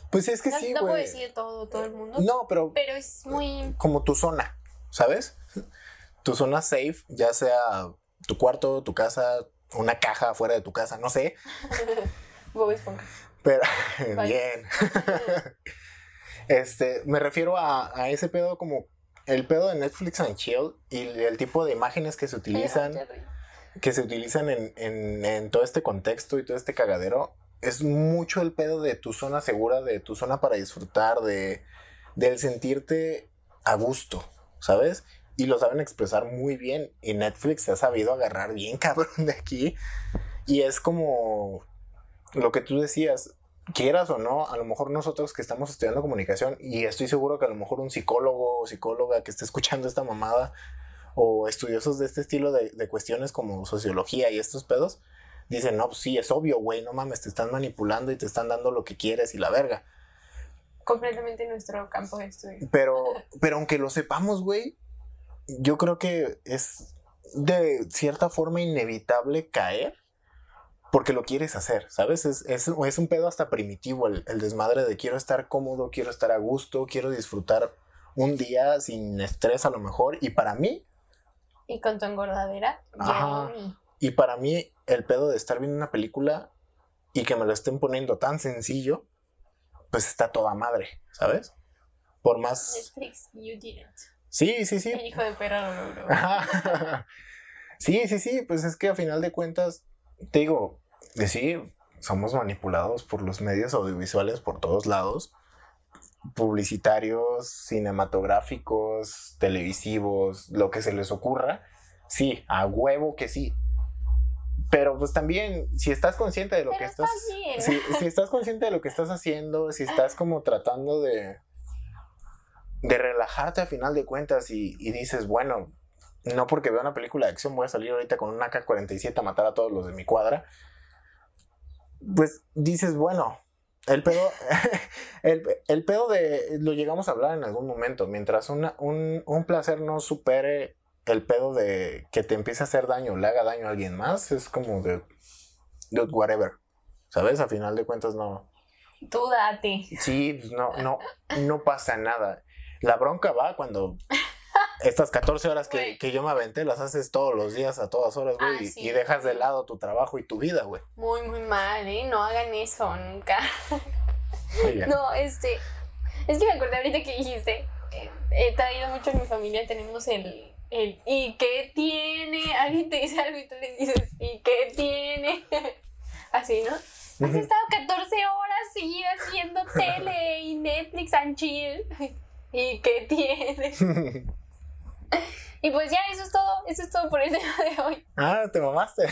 Pues 0.10 0.28
es 0.28 0.42
que 0.42 0.50
no, 0.50 0.60
sí, 0.60 0.74
no 0.74 0.80
puedo 0.82 0.94
güey. 0.94 1.04
decir 1.06 1.32
todo, 1.34 1.68
todo 1.68 1.84
el 1.86 1.92
mundo, 1.92 2.20
No, 2.22 2.48
pero 2.48 2.72
pero 2.74 2.94
es 2.96 3.26
muy... 3.26 3.74
como 3.78 4.04
tu 4.04 4.16
zona, 4.16 4.58
¿sabes? 4.90 5.38
Tu 6.24 6.36
zona 6.36 6.62
safe, 6.62 6.96
ya 7.10 7.34
sea 7.34 7.60
tu 8.28 8.38
cuarto, 8.38 8.82
tu 8.84 8.94
casa, 8.94 9.46
una 9.74 10.00
caja 10.00 10.34
fuera 10.34 10.54
de 10.54 10.62
tu 10.62 10.72
casa, 10.72 10.98
no 10.98 11.10
sé. 11.10 11.36
Bob 12.54 12.72
Esponja. 12.72 13.04
Pero 13.44 13.62
bien. 14.24 14.64
Este, 16.48 17.02
me 17.06 17.20
refiero 17.20 17.58
a, 17.58 17.92
a 18.00 18.10
ese 18.10 18.30
pedo 18.30 18.58
como 18.58 18.86
el 19.26 19.48
pedo 19.48 19.70
de 19.70 19.76
Netflix 19.76 20.20
and 20.20 20.36
Chill 20.36 20.76
y 20.90 21.02
el 21.08 21.38
tipo 21.38 21.64
de 21.66 21.72
imágenes 21.72 22.16
que 22.18 22.28
se 22.28 22.36
utilizan, 22.36 22.94
que 23.82 23.94
se 23.94 24.02
utilizan 24.02 24.50
en, 24.50 24.74
en- 24.76 25.26
en 25.26 25.50
todo 25.50 25.64
este 25.64 25.82
contexto 25.82 26.38
y 26.40 26.46
todo 26.46 26.58
este 26.58 26.74
cagadero. 26.74 27.36
Es 27.62 27.82
mucho 27.82 28.42
el 28.42 28.52
pedo 28.52 28.82
de 28.82 28.96
tu 28.96 29.14
zona 29.14 29.40
segura, 29.40 29.82
de 29.82 30.00
tu 30.02 30.16
zona 30.16 30.42
para 30.42 30.58
disfrutar, 30.58 31.20
de 31.22 31.64
del 32.16 32.38
sentirte 32.38 33.32
a 33.64 33.76
gusto, 33.76 34.24
¿sabes? 34.60 35.04
Y 35.36 35.46
lo 35.46 35.58
saben 35.58 35.80
expresar 35.80 36.26
muy 36.26 36.58
bien. 36.58 36.92
Y 37.02 37.14
Netflix 37.14 37.64
se 37.64 37.72
ha 37.72 37.76
sabido 37.76 38.14
agarrar 38.14 38.54
bien 38.54 38.78
cabrón 38.80 39.08
de 39.18 39.32
aquí. 39.32 39.76
Y 40.46 40.62
es 40.62 40.80
como 40.80 41.64
lo 42.34 42.52
que 42.52 42.62
tú 42.62 42.80
decías, 42.80 43.36
quieras 43.74 44.10
o 44.10 44.18
no, 44.18 44.48
a 44.48 44.58
lo 44.58 44.66
mejor 44.66 44.92
nosotros 44.92 45.34
que 45.34 45.42
estamos 45.42 45.70
estudiando 45.70 46.02
comunicación, 46.02 46.58
y 46.60 46.86
estoy 46.86 47.08
seguro 47.08 47.40
que 47.40 47.46
a 47.46 47.50
lo 47.50 47.56
mejor 47.56 47.80
un 47.80 47.90
psicólogo 47.90 48.60
o 48.60 48.68
psicóloga 48.68 49.24
que 49.24 49.32
esté 49.32 49.46
escuchando 49.46 49.88
esta 49.88 50.04
mamada, 50.04 50.52
o 51.16 51.48
estudiosos 51.48 52.00
de 52.00 52.08
este 52.08 52.22
estilo 52.22 52.52
de, 52.52 52.72
de 52.72 52.90
cuestiones 52.90 53.32
como 53.32 53.66
sociología 53.66 54.32
y 54.32 54.40
estos 54.40 54.64
pedos, 54.64 55.00
dicen, 55.48 55.78
no, 55.78 55.88
pues 55.88 56.00
sí, 56.00 56.18
es 56.18 56.32
obvio, 56.32 56.60
güey, 56.60 56.84
no 56.84 56.94
mames, 56.94 57.22
te 57.22 57.30
están 57.30 57.52
manipulando 57.52 58.12
y 58.12 58.18
te 58.18 58.26
están 58.26 58.48
dando 58.48 58.72
lo 58.72 58.84
que 58.84 58.98
quieres 58.98 59.36
y 59.36 59.38
la 59.38 59.50
verga. 59.50 59.84
Completamente 60.84 61.48
nuestro 61.48 61.90
campo 61.90 62.18
de 62.18 62.26
estudio. 62.26 62.68
Pero, 62.72 63.06
pero 63.40 63.58
aunque 63.58 63.78
lo 63.78 63.90
sepamos, 63.90 64.42
güey, 64.42 64.76
yo 65.48 65.78
creo 65.78 66.00
que 66.00 66.40
es 66.46 66.96
de 67.34 67.88
cierta 67.90 68.30
forma 68.30 68.62
inevitable 68.62 69.50
caer 69.50 69.96
porque 70.92 71.14
lo 71.14 71.24
quieres 71.24 71.56
hacer, 71.56 71.88
¿sabes? 71.90 72.26
Es, 72.26 72.46
es, 72.46 72.68
es 72.68 72.98
un 73.00 73.08
pedo 73.08 73.28
hasta 73.28 73.50
primitivo 73.50 74.08
el, 74.08 74.24
el 74.28 74.40
desmadre 74.40 74.86
de 74.86 74.96
quiero 74.96 75.18
estar 75.18 75.48
cómodo, 75.48 75.90
quiero 75.90 76.12
estar 76.12 76.32
a 76.32 76.38
gusto, 76.38 76.86
quiero 76.86 77.10
disfrutar 77.10 77.74
un 78.16 78.38
día 78.38 78.80
sin 78.80 79.20
estrés 79.20 79.66
a 79.66 79.72
lo 79.72 79.80
mejor. 79.80 80.18
Y 80.22 80.30
para 80.32 80.54
mí, 80.54 80.86
Y 81.68 81.82
con 81.82 81.98
tu 81.98 82.06
engordadera, 82.06 82.84
Ajá. 83.00 83.52
Y 84.00 84.12
para 84.12 84.38
mí 84.38 84.72
el 84.86 85.06
pedo 85.06 85.30
de 85.30 85.38
estar 85.38 85.60
viendo 85.60 85.78
una 85.78 85.90
película 85.90 86.52
y 87.14 87.24
que 87.24 87.36
me 87.36 87.46
lo 87.46 87.54
estén 87.54 87.80
poniendo 87.80 88.18
tan 88.18 88.38
sencillo, 88.38 89.08
pues 89.92 90.08
está 90.08 90.32
toda 90.32 90.54
madre, 90.56 91.02
¿sabes? 91.12 91.54
Por 92.22 92.38
más... 92.40 92.76
Netflix, 92.76 93.30
you 93.34 93.60
didn't. 93.60 94.13
Sí, 94.34 94.66
sí, 94.66 94.80
sí. 94.80 94.92
El 94.92 95.06
hijo 95.06 95.22
de 95.22 95.34
perra 95.34 95.70
lo 95.70 95.90
logró. 95.90 96.08
Sí, 97.78 98.08
sí, 98.08 98.18
sí, 98.18 98.44
pues 98.48 98.64
es 98.64 98.78
que 98.78 98.88
a 98.88 98.96
final 98.96 99.22
de 99.22 99.32
cuentas, 99.32 99.84
te 100.32 100.40
digo, 100.40 100.80
que 101.16 101.28
sí, 101.28 101.62
somos 102.00 102.34
manipulados 102.34 103.04
por 103.04 103.22
los 103.22 103.42
medios 103.42 103.74
audiovisuales 103.74 104.40
por 104.40 104.62
todos 104.62 104.86
lados, 104.86 105.34
publicitarios, 106.34 107.50
cinematográficos, 107.50 109.36
televisivos, 109.38 110.50
lo 110.50 110.72
que 110.72 110.82
se 110.82 110.94
les 110.94 111.12
ocurra, 111.12 111.62
sí, 112.08 112.46
a 112.48 112.66
huevo 112.66 113.16
que 113.16 113.28
sí. 113.28 113.54
Pero 114.72 114.98
pues 114.98 115.12
también, 115.12 115.68
si 115.78 115.92
estás 115.92 116.16
consciente 116.16 116.56
de 116.56 116.64
lo 116.64 116.72
Pero 116.72 116.80
que 116.80 116.86
está 116.86 117.04
estás... 117.04 117.28
bien. 117.36 117.62
Si, 117.62 117.96
si 118.00 118.06
estás 118.08 118.30
consciente 118.30 118.66
de 118.66 118.72
lo 118.72 118.82
que 118.82 118.88
estás 118.88 119.10
haciendo, 119.10 119.74
si 119.74 119.84
estás 119.84 120.16
como 120.16 120.42
tratando 120.42 121.02
de, 121.02 121.38
de 122.84 122.98
relajarte 122.98 123.62
a 123.62 123.66
final 123.66 123.96
de 123.96 124.06
cuentas 124.06 124.50
y, 124.52 124.76
y 124.78 124.92
dices, 124.92 125.26
bueno, 125.28 125.74
no 126.36 126.48
porque 126.48 126.70
veo 126.70 126.82
una 126.82 126.94
película 126.94 127.26
de 127.26 127.32
acción 127.34 127.56
voy 127.56 127.66
a 127.66 127.70
salir 127.70 127.92
ahorita 127.92 128.18
con 128.18 128.30
un 128.30 128.42
AK-47 128.44 129.18
a 129.18 129.24
matar 129.24 129.46
a 129.48 129.54
todos 129.54 129.72
los 129.72 129.88
de 129.88 129.94
mi 129.94 130.06
cuadra, 130.06 130.46
pues 132.16 132.44
dices, 132.54 132.96
bueno, 132.96 133.40
el 133.88 134.04
pedo, 134.04 134.22
el, 135.24 135.44
el 135.68 135.86
pedo 135.86 136.08
de, 136.08 136.58
lo 136.60 136.74
llegamos 136.74 137.08
a 137.08 137.12
hablar 137.12 137.38
en 137.38 137.44
algún 137.44 137.68
momento, 137.68 138.08
mientras 138.08 138.50
una- 138.50 138.76
un, 138.80 139.24
un 139.26 139.46
placer 139.46 139.82
no 139.82 140.00
supere 140.00 140.78
el 141.06 141.26
pedo 141.26 141.54
de 141.54 142.08
que 142.12 142.24
te 142.24 142.36
empiece 142.36 142.64
a 142.64 142.66
hacer 142.66 142.88
daño, 142.88 143.18
le 143.18 143.28
haga 143.28 143.44
daño 143.44 143.68
a 143.68 143.72
alguien 143.72 143.96
más, 143.96 144.32
es 144.32 144.50
como 144.50 144.82
de, 144.82 145.02
de 145.92 146.02
whatever, 146.04 146.52
¿sabes? 147.10 147.40
A 147.40 147.48
final 147.48 147.76
de 147.76 147.86
cuentas 147.86 148.16
no, 148.16 148.50
Tú 149.10 149.20
date. 149.30 149.84
Sí, 150.00 150.38
pues 150.40 150.52
no, 150.54 150.72
no, 150.78 150.98
no 151.42 151.64
pasa 151.64 151.98
nada. 151.98 152.44
La 152.84 152.98
bronca 152.98 153.32
va 153.32 153.56
cuando 153.56 153.96
estas 154.84 155.10
14 155.12 155.48
horas 155.50 155.68
que, 155.68 155.98
que 155.98 156.12
yo 156.12 156.22
me 156.22 156.30
aventé 156.30 156.66
las 156.66 156.80
haces 156.80 157.12
todos 157.12 157.34
los 157.34 157.54
días 157.54 157.80
a 157.80 157.90
todas 157.90 158.16
horas, 158.18 158.36
güey, 158.38 158.58
Ah, 158.58 158.62
y- 158.62 158.68
sí. 158.68 158.82
y 158.82 158.90
dejas 158.92 159.24
de 159.24 159.34
lado 159.34 159.66
tu 159.66 159.78
trabajo 159.78 160.20
y 160.20 160.24
tu 160.24 160.38
vida, 160.38 160.64
güey. 160.64 160.82
Muy, 160.96 161.22
muy 161.24 161.40
mal, 161.42 161.88
¿eh? 161.88 162.04
No 162.06 162.22
hagan 162.24 162.54
eso 162.54 162.96
nunca. 162.96 163.40
Muy 164.64 164.72
bien. 164.74 164.90
No, 164.90 165.14
este. 165.14 165.58
Es 166.28 166.38
que 166.38 166.46
me 166.46 166.54
acordé 166.54 166.78
ahorita 166.78 167.02
que 167.04 167.18
dijiste. 167.18 167.68
eh, 167.92 168.10
he 168.32 168.54
traído 168.56 168.88
mucho 168.90 169.10
en 169.12 169.22
mi 169.22 169.26
familia, 169.28 169.66
tenemos 169.68 170.08
el. 170.08 170.54
el 170.70 171.02
¿Y 171.06 171.34
qué 171.38 171.72
tiene? 171.74 172.54
Alguien 172.56 172.90
te 172.90 172.98
dice 172.98 173.20
algo 173.20 173.38
y 173.38 173.48
tú 173.48 173.56
le 173.60 173.76
dices, 173.78 174.10
¿y 174.20 174.40
qué 174.40 174.74
tiene? 174.76 175.46
Así, 176.32 176.64
¿no? 176.70 176.76
Has 176.76 177.36
estado 177.36 177.62
14 177.70 178.16
horas 178.26 178.74
seguidas 178.74 179.20
viendo 179.32 179.62
tele 179.74 180.42
y 180.42 180.56
Netflix 180.56 181.14
and 181.14 181.36
chill. 181.38 181.86
¿Y 182.54 182.80
qué 182.82 183.06
tiene? 183.10 184.26
Y 185.66 185.72
pues 185.72 185.90
ya, 185.90 186.00
eso 186.12 186.24
es 186.24 186.32
todo. 186.34 186.68
Eso 186.68 186.84
es 186.84 186.90
todo 186.92 187.10
por 187.10 187.22
el 187.22 187.30
tema 187.32 187.54
de 187.64 187.82
hoy. 187.82 188.06
ah, 188.18 188.44
te 188.52 188.60
mamaste. 188.60 189.04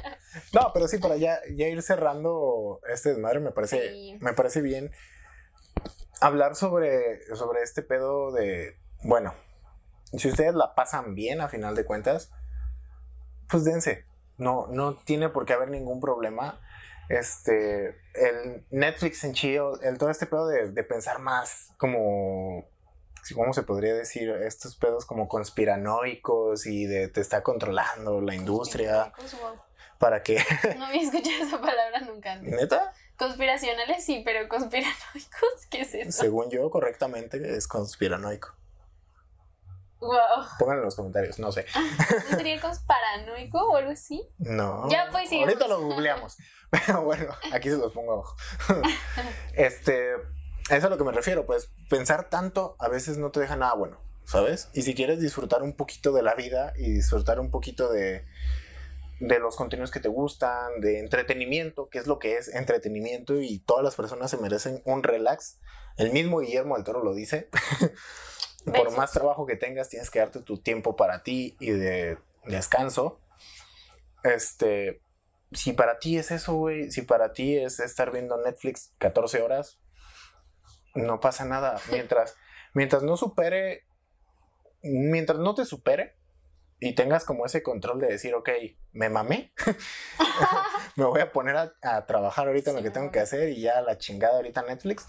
no, 0.52 0.72
pero 0.74 0.88
sí, 0.88 0.98
para 0.98 1.14
ya, 1.16 1.38
ya 1.54 1.68
ir 1.68 1.80
cerrando 1.82 2.80
este 2.92 3.10
desmadre, 3.10 3.38
me 3.38 3.52
parece, 3.52 3.90
Sí. 3.92 4.18
me 4.20 4.32
parece 4.32 4.60
bien 4.60 4.90
hablar 6.20 6.56
sobre, 6.56 7.24
sobre 7.36 7.62
este 7.62 7.82
pedo 7.82 8.32
de, 8.32 8.76
bueno, 9.04 9.32
si 10.16 10.28
ustedes 10.28 10.54
la 10.54 10.74
pasan 10.74 11.14
bien 11.14 11.40
a 11.40 11.48
final 11.48 11.76
de 11.76 11.84
cuentas, 11.84 12.32
pues 13.48 13.64
dense. 13.64 14.04
No, 14.36 14.66
no 14.66 14.96
tiene 14.96 15.28
por 15.28 15.46
qué 15.46 15.52
haber 15.52 15.70
ningún 15.70 16.00
problema. 16.00 16.60
Este, 17.08 17.90
el 18.14 18.66
Netflix 18.70 19.22
en 19.22 19.34
chill, 19.34 19.62
el 19.84 19.96
todo 19.96 20.10
este 20.10 20.26
pedo 20.26 20.48
de, 20.48 20.72
de 20.72 20.82
pensar 20.82 21.20
más 21.20 21.68
como, 21.78 22.68
¿cómo 23.34 23.52
se 23.52 23.62
podría 23.62 23.94
decir? 23.94 24.30
Estos 24.30 24.76
pedos 24.76 25.06
como 25.06 25.28
conspiranoicos 25.28 26.66
y 26.66 26.86
de 26.86 27.08
te 27.08 27.20
está 27.20 27.42
controlando 27.42 28.20
la 28.20 28.34
industria 28.34 29.12
para 29.98 30.22
que, 30.22 30.42
No 30.78 30.86
había 30.86 31.02
escuchado 31.02 31.44
esa 31.44 31.60
palabra 31.60 32.00
nunca. 32.00 32.32
antes. 32.32 32.52
neta, 32.52 32.92
Conspiracionales 33.16 34.02
sí, 34.02 34.22
pero 34.24 34.48
conspiranoicos, 34.48 35.66
¿qué 35.70 35.82
es 35.82 35.94
eso? 35.94 36.22
según 36.22 36.50
yo 36.50 36.70
correctamente 36.70 37.56
es 37.56 37.68
conspiranoico. 37.68 38.56
Wow. 40.00 40.16
Pónganlo 40.58 40.80
en 40.80 40.84
los 40.86 40.96
comentarios, 40.96 41.38
no 41.38 41.52
sé. 41.52 41.66
¿No 42.30 42.36
sería 42.38 42.58
conspiranoico 42.58 43.58
o 43.58 43.76
algo 43.76 43.90
así? 43.90 44.26
No. 44.38 44.88
Ya, 44.88 45.08
pues, 45.12 45.28
sigamos. 45.28 45.50
Ahorita 45.50 45.68
lo 45.68 45.82
googleamos. 45.82 46.38
Pero 46.70 47.02
bueno, 47.02 47.34
aquí 47.52 47.68
se 47.68 47.76
los 47.76 47.92
pongo 47.92 48.14
abajo. 48.14 48.34
este, 49.54 50.14
eso 50.76 50.78
es 50.78 50.84
a 50.84 50.88
lo 50.88 50.98
que 50.98 51.04
me 51.04 51.12
refiero, 51.12 51.46
pues 51.46 51.70
pensar 51.88 52.28
tanto 52.30 52.76
a 52.78 52.88
veces 52.88 53.18
no 53.18 53.30
te 53.30 53.40
deja 53.40 53.56
nada 53.56 53.74
bueno, 53.74 54.00
¿sabes? 54.24 54.68
Y 54.72 54.82
si 54.82 54.94
quieres 54.94 55.20
disfrutar 55.20 55.62
un 55.62 55.74
poquito 55.74 56.12
de 56.12 56.22
la 56.22 56.34
vida 56.34 56.72
y 56.76 56.90
disfrutar 56.92 57.40
un 57.40 57.50
poquito 57.50 57.90
de 57.92 58.24
de 59.20 59.38
los 59.38 59.54
contenidos 59.54 59.90
que 59.90 60.00
te 60.00 60.08
gustan, 60.08 60.80
de 60.80 60.98
entretenimiento, 60.98 61.88
que 61.90 61.98
es 61.98 62.06
lo 62.06 62.18
que 62.18 62.36
es 62.36 62.48
entretenimiento 62.48 63.40
y 63.40 63.58
todas 63.58 63.84
las 63.84 63.94
personas 63.94 64.30
se 64.30 64.38
merecen 64.38 64.80
un 64.84 65.02
relax. 65.02 65.58
El 65.98 66.10
mismo 66.10 66.40
Guillermo 66.40 66.74
del 66.74 66.84
Toro 66.84 67.04
lo 67.04 67.14
dice. 67.14 67.48
Por 68.64 68.96
más 68.96 69.12
trabajo 69.12 69.46
que 69.46 69.56
tengas, 69.56 69.90
tienes 69.90 70.10
que 70.10 70.18
darte 70.18 70.40
tu 70.40 70.58
tiempo 70.58 70.96
para 70.96 71.22
ti 71.22 71.56
y 71.60 71.70
de 71.70 72.18
descanso. 72.46 73.20
Este, 74.22 75.02
si 75.52 75.72
para 75.72 75.98
ti 75.98 76.18
es 76.18 76.30
eso, 76.30 76.54
güey, 76.54 76.90
si 76.90 77.02
para 77.02 77.32
ti 77.32 77.56
es 77.56 77.80
estar 77.80 78.10
viendo 78.10 78.36
Netflix 78.38 78.92
14 78.98 79.42
horas, 79.42 79.78
no 80.94 81.20
pasa 81.20 81.44
nada. 81.44 81.80
Mientras, 81.90 82.36
mientras 82.74 83.02
no 83.02 83.16
supere, 83.16 83.84
mientras 84.82 85.38
no 85.38 85.54
te 85.54 85.64
supere, 85.64 86.16
y 86.82 86.94
tengas 86.94 87.24
como 87.24 87.44
ese 87.44 87.62
control 87.62 88.00
de 88.00 88.06
decir, 88.06 88.34
ok, 88.34 88.48
me 88.92 89.10
mamé, 89.10 89.52
me 90.96 91.04
voy 91.04 91.20
a 91.20 91.30
poner 91.30 91.56
a, 91.56 91.72
a 91.82 92.06
trabajar 92.06 92.46
ahorita 92.46 92.70
en 92.70 92.76
lo 92.76 92.82
que 92.82 92.90
tengo 92.90 93.10
que 93.10 93.20
hacer 93.20 93.50
y 93.50 93.60
ya 93.60 93.82
la 93.82 93.98
chingada 93.98 94.36
ahorita 94.36 94.62
Netflix, 94.62 95.06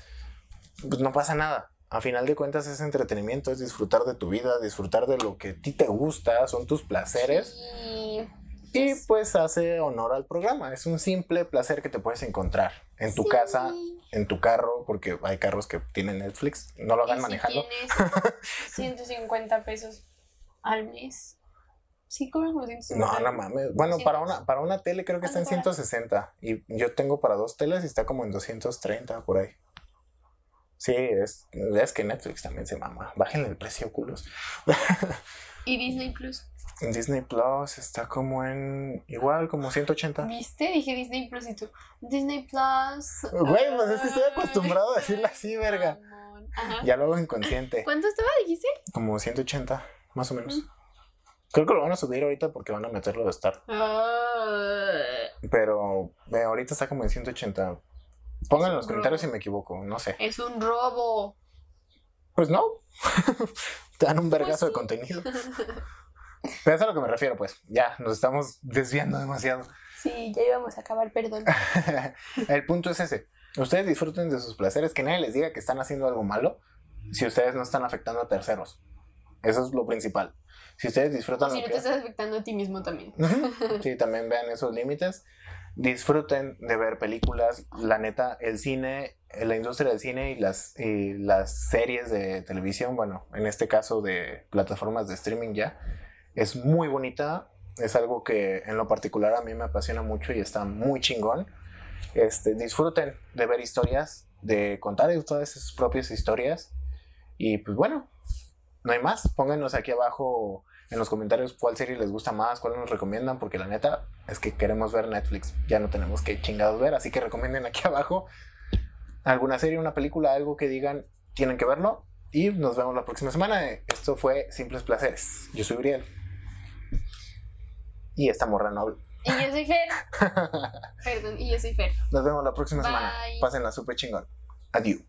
pues 0.81 0.99
no 0.99 1.13
pasa 1.13 1.33
nada. 1.33 1.71
A 1.89 2.01
final 2.01 2.25
de 2.25 2.35
cuentas 2.35 2.67
es 2.67 2.81
entretenimiento, 2.81 3.51
es 3.51 3.59
disfrutar 3.59 4.03
de 4.03 4.15
tu 4.15 4.29
vida, 4.29 4.59
disfrutar 4.59 5.07
de 5.07 5.17
lo 5.17 5.37
que 5.37 5.49
a 5.49 5.61
ti 5.61 5.71
te 5.71 5.87
gusta, 5.87 6.45
son 6.47 6.67
tus 6.67 6.83
placeres 6.83 7.57
y 8.73 8.95
pues 9.07 9.35
hace 9.35 9.79
honor 9.79 10.13
al 10.13 10.25
programa. 10.25 10.73
Es 10.73 10.85
un 10.85 10.99
simple 10.99 11.45
placer 11.45 11.81
que 11.81 11.89
te 11.89 11.99
puedes 11.99 12.23
encontrar 12.23 12.71
en 13.01 13.13
tu 13.13 13.23
Sí. 13.23 13.29
casa, 13.29 13.73
en 14.11 14.27
tu 14.27 14.39
carro, 14.39 14.83
porque 14.85 15.17
hay 15.23 15.37
carros 15.37 15.67
que 15.67 15.79
tienen 15.93 16.19
Netflix, 16.19 16.73
no 16.77 16.95
lo 16.95 17.03
y 17.07 17.11
hagan 17.11 17.17
si 17.17 17.21
manejando. 17.23 17.65
tienes 17.67 17.91
150 18.73 19.63
pesos 19.65 20.05
al 20.63 20.85
mes. 20.85 21.37
Sí, 22.07 22.29
cobran 22.29 22.51
como 22.53 22.65
150. 22.65 23.19
No, 23.19 23.19
no 23.31 23.37
mames. 23.37 23.73
Bueno, 23.73 23.97
para 24.03 24.19
una, 24.19 24.45
para 24.45 24.59
una 24.59 24.81
tele 24.83 25.05
creo 25.05 25.19
que 25.21 25.27
está 25.27 25.39
en 25.39 25.45
¿Cuánto 25.45 25.73
160 25.73 26.35
y 26.41 26.63
yo 26.77 26.93
tengo 26.93 27.19
para 27.21 27.35
dos 27.35 27.55
teles 27.55 27.83
y 27.83 27.87
está 27.87 28.05
como 28.05 28.25
en 28.25 28.31
230 28.31 29.23
por 29.23 29.37
ahí. 29.37 29.49
Sí, 30.77 30.93
es, 30.95 31.47
es 31.53 31.93
que 31.93 32.03
Netflix 32.03 32.41
también 32.41 32.65
se 32.67 32.75
mama. 32.75 33.13
Bájenle 33.15 33.47
el 33.47 33.55
precio, 33.57 33.91
culos. 33.93 34.25
Y 35.65 35.77
Disney 35.77 36.11
Plus. 36.11 36.45
En 36.81 36.91
Disney 36.91 37.21
Plus 37.21 37.77
está 37.77 38.07
como 38.07 38.43
en 38.43 39.03
igual 39.07 39.47
como 39.47 39.69
180. 39.69 40.25
¿Viste? 40.25 40.71
Dije 40.71 40.95
Disney 40.95 41.29
Plus 41.29 41.47
y 41.47 41.55
tú. 41.55 41.69
Disney 42.01 42.47
Plus. 42.47 43.31
Güey, 43.31 43.75
pues 43.75 43.89
es 43.91 44.01
que 44.01 44.07
estoy 44.07 44.23
acostumbrado 44.31 44.93
a 44.93 44.99
decirlo 44.99 45.27
así, 45.27 45.55
verga. 45.57 45.99
Ajá. 46.55 46.83
Ya 46.83 46.97
lo 46.97 47.05
hago 47.05 47.19
inconsciente. 47.19 47.83
¿Cuánto 47.83 48.07
estaba, 48.07 48.29
dijiste? 48.41 48.67
Como 48.91 49.19
180, 49.19 49.85
más 50.15 50.31
o 50.31 50.33
menos. 50.33 50.57
Mm. 50.57 50.67
Creo 51.51 51.65
que 51.65 51.73
lo 51.73 51.81
van 51.81 51.91
a 51.91 51.97
subir 51.97 52.23
ahorita 52.23 52.51
porque 52.51 52.71
van 52.71 52.85
a 52.85 52.89
meterlo 52.89 53.25
de 53.25 53.29
Star. 53.29 53.61
Ah. 53.67 54.93
Pero 55.49 56.11
eh, 56.31 56.43
ahorita 56.43 56.73
está 56.73 56.87
como 56.87 57.03
en 57.03 57.09
180. 57.09 57.79
Pongan 58.49 58.71
en 58.71 58.77
los 58.77 58.87
comentarios 58.87 59.21
si 59.21 59.27
me 59.27 59.37
equivoco, 59.37 59.83
no 59.83 59.99
sé. 59.99 60.15
Es 60.17 60.39
un 60.39 60.59
robo. 60.59 61.35
Pues 62.33 62.49
no. 62.49 62.63
Te 64.01 64.07
dan 64.07 64.17
un 64.17 64.31
vergazo 64.31 64.65
de 64.65 64.71
Pues 64.71 64.87
contenido. 64.87 65.21
Pero 66.65 66.75
es 66.75 66.81
a 66.81 66.87
lo 66.87 66.95
que 66.95 67.01
me 67.01 67.07
refiero, 67.07 67.37
pues. 67.37 67.61
Ya, 67.67 67.95
nos 67.99 68.13
estamos 68.13 68.57
desviando 68.63 69.19
demasiado. 69.19 69.63
Sí, 69.99 70.33
ya 70.35 70.41
íbamos 70.41 70.75
a 70.75 70.81
acabar, 70.81 71.13
perdón. 71.13 71.45
El 72.47 72.65
punto 72.65 72.89
es 72.89 72.99
ese. 72.99 73.27
Ustedes 73.57 73.85
disfruten 73.85 74.31
de 74.31 74.39
sus 74.39 74.55
placeres, 74.55 74.95
que 74.95 75.03
nadie 75.03 75.19
les 75.19 75.35
diga 75.35 75.53
que 75.53 75.59
están 75.59 75.79
haciendo 75.79 76.07
algo 76.07 76.23
malo 76.23 76.59
si 77.11 77.27
ustedes 77.27 77.53
no 77.53 77.61
están 77.61 77.83
afectando 77.83 78.21
a 78.21 78.27
terceros. 78.27 78.81
Eso 79.43 79.67
es 79.67 79.71
lo 79.71 79.85
principal. 79.85 80.33
Si 80.77 80.87
ustedes 80.87 81.13
disfrutan 81.13 81.51
O 81.51 81.53
si 81.53 81.59
no 81.59 81.65
que... 81.65 81.73
te 81.73 81.77
estás 81.77 81.99
afectando 81.99 82.39
a 82.39 82.43
ti 82.43 82.55
mismo 82.55 82.81
también. 82.81 83.13
Sí, 83.83 83.95
también 83.97 84.27
vean 84.29 84.49
esos 84.49 84.73
límites. 84.73 85.25
Disfruten 85.75 86.57
de 86.59 86.75
ver 86.75 86.97
películas. 86.97 87.67
La 87.77 87.99
neta, 87.99 88.35
el 88.41 88.57
cine, 88.57 89.19
la 89.39 89.55
industria 89.55 89.89
del 89.89 89.99
cine 89.99 90.31
y 90.31 90.35
las, 90.35 90.77
y 90.79 91.13
las 91.13 91.69
series 91.69 92.11
de 92.11 92.41
televisión, 92.41 92.95
bueno, 92.95 93.25
en 93.33 93.47
este 93.47 93.67
caso 93.67 94.01
de 94.01 94.45
plataformas 94.49 95.07
de 95.07 95.13
streaming 95.13 95.53
ya, 95.53 95.79
es 96.35 96.55
muy 96.55 96.87
bonita. 96.87 97.47
Es 97.77 97.95
algo 97.95 98.23
que 98.23 98.63
en 98.65 98.77
lo 98.77 98.87
particular 98.87 99.33
a 99.33 99.41
mí 99.41 99.53
me 99.53 99.63
apasiona 99.63 100.01
mucho 100.01 100.33
y 100.33 100.39
está 100.39 100.65
muy 100.65 100.99
chingón. 100.99 101.47
Este, 102.13 102.55
disfruten 102.55 103.15
de 103.33 103.45
ver 103.45 103.61
historias, 103.61 104.27
de 104.41 104.79
contar 104.79 105.09
todas 105.23 105.49
sus 105.49 105.73
propias 105.73 106.11
historias. 106.11 106.73
Y 107.37 107.59
pues 107.59 107.75
bueno, 107.77 108.07
no 108.83 108.91
hay 108.91 109.01
más. 109.01 109.33
Pónganos 109.35 109.73
aquí 109.73 109.91
abajo 109.91 110.65
en 110.89 110.99
los 110.99 111.09
comentarios 111.09 111.53
cuál 111.53 111.77
serie 111.77 111.97
les 111.97 112.11
gusta 112.11 112.33
más, 112.33 112.59
cuál 112.59 112.75
nos 112.75 112.89
recomiendan, 112.89 113.39
porque 113.39 113.57
la 113.57 113.67
neta 113.67 114.05
es 114.27 114.39
que 114.39 114.53
queremos 114.53 114.91
ver 114.91 115.07
Netflix. 115.07 115.53
Ya 115.67 115.79
no 115.79 115.89
tenemos 115.89 116.21
que 116.21 116.41
chingados 116.41 116.79
ver, 116.79 116.93
así 116.93 117.09
que 117.11 117.21
recomienden 117.21 117.65
aquí 117.65 117.81
abajo 117.85 118.27
alguna 119.23 119.59
serie, 119.59 119.79
una 119.79 119.93
película, 119.93 120.33
algo 120.33 120.57
que 120.57 120.67
digan, 120.67 121.05
tienen 121.33 121.57
que 121.57 121.65
verlo. 121.65 122.05
Y 122.31 122.49
nos 122.49 122.77
vemos 122.77 122.95
la 122.95 123.05
próxima 123.05 123.31
semana. 123.31 123.61
Esto 123.87 124.15
fue 124.15 124.47
Simples 124.51 124.83
Placeres. 124.83 125.49
Yo 125.53 125.63
soy 125.63 125.77
Uriel. 125.77 126.05
Y 128.15 128.29
esta 128.29 128.45
morra 128.45 128.71
no. 128.71 128.95
Y 129.23 129.31
yo 129.31 129.51
soy 129.51 129.65
Fer. 129.65 129.89
Perdón, 131.03 131.39
y 131.39 131.51
yo 131.51 131.59
soy 131.59 131.73
Fer. 131.75 131.91
Nos 132.11 132.23
vemos 132.23 132.43
la 132.43 132.53
próxima 132.53 132.83
semana. 132.83 133.13
Bye. 133.27 133.39
Pásenla 133.39 133.71
súper 133.71 133.95
chingón. 133.95 134.25
Adiós. 134.71 135.01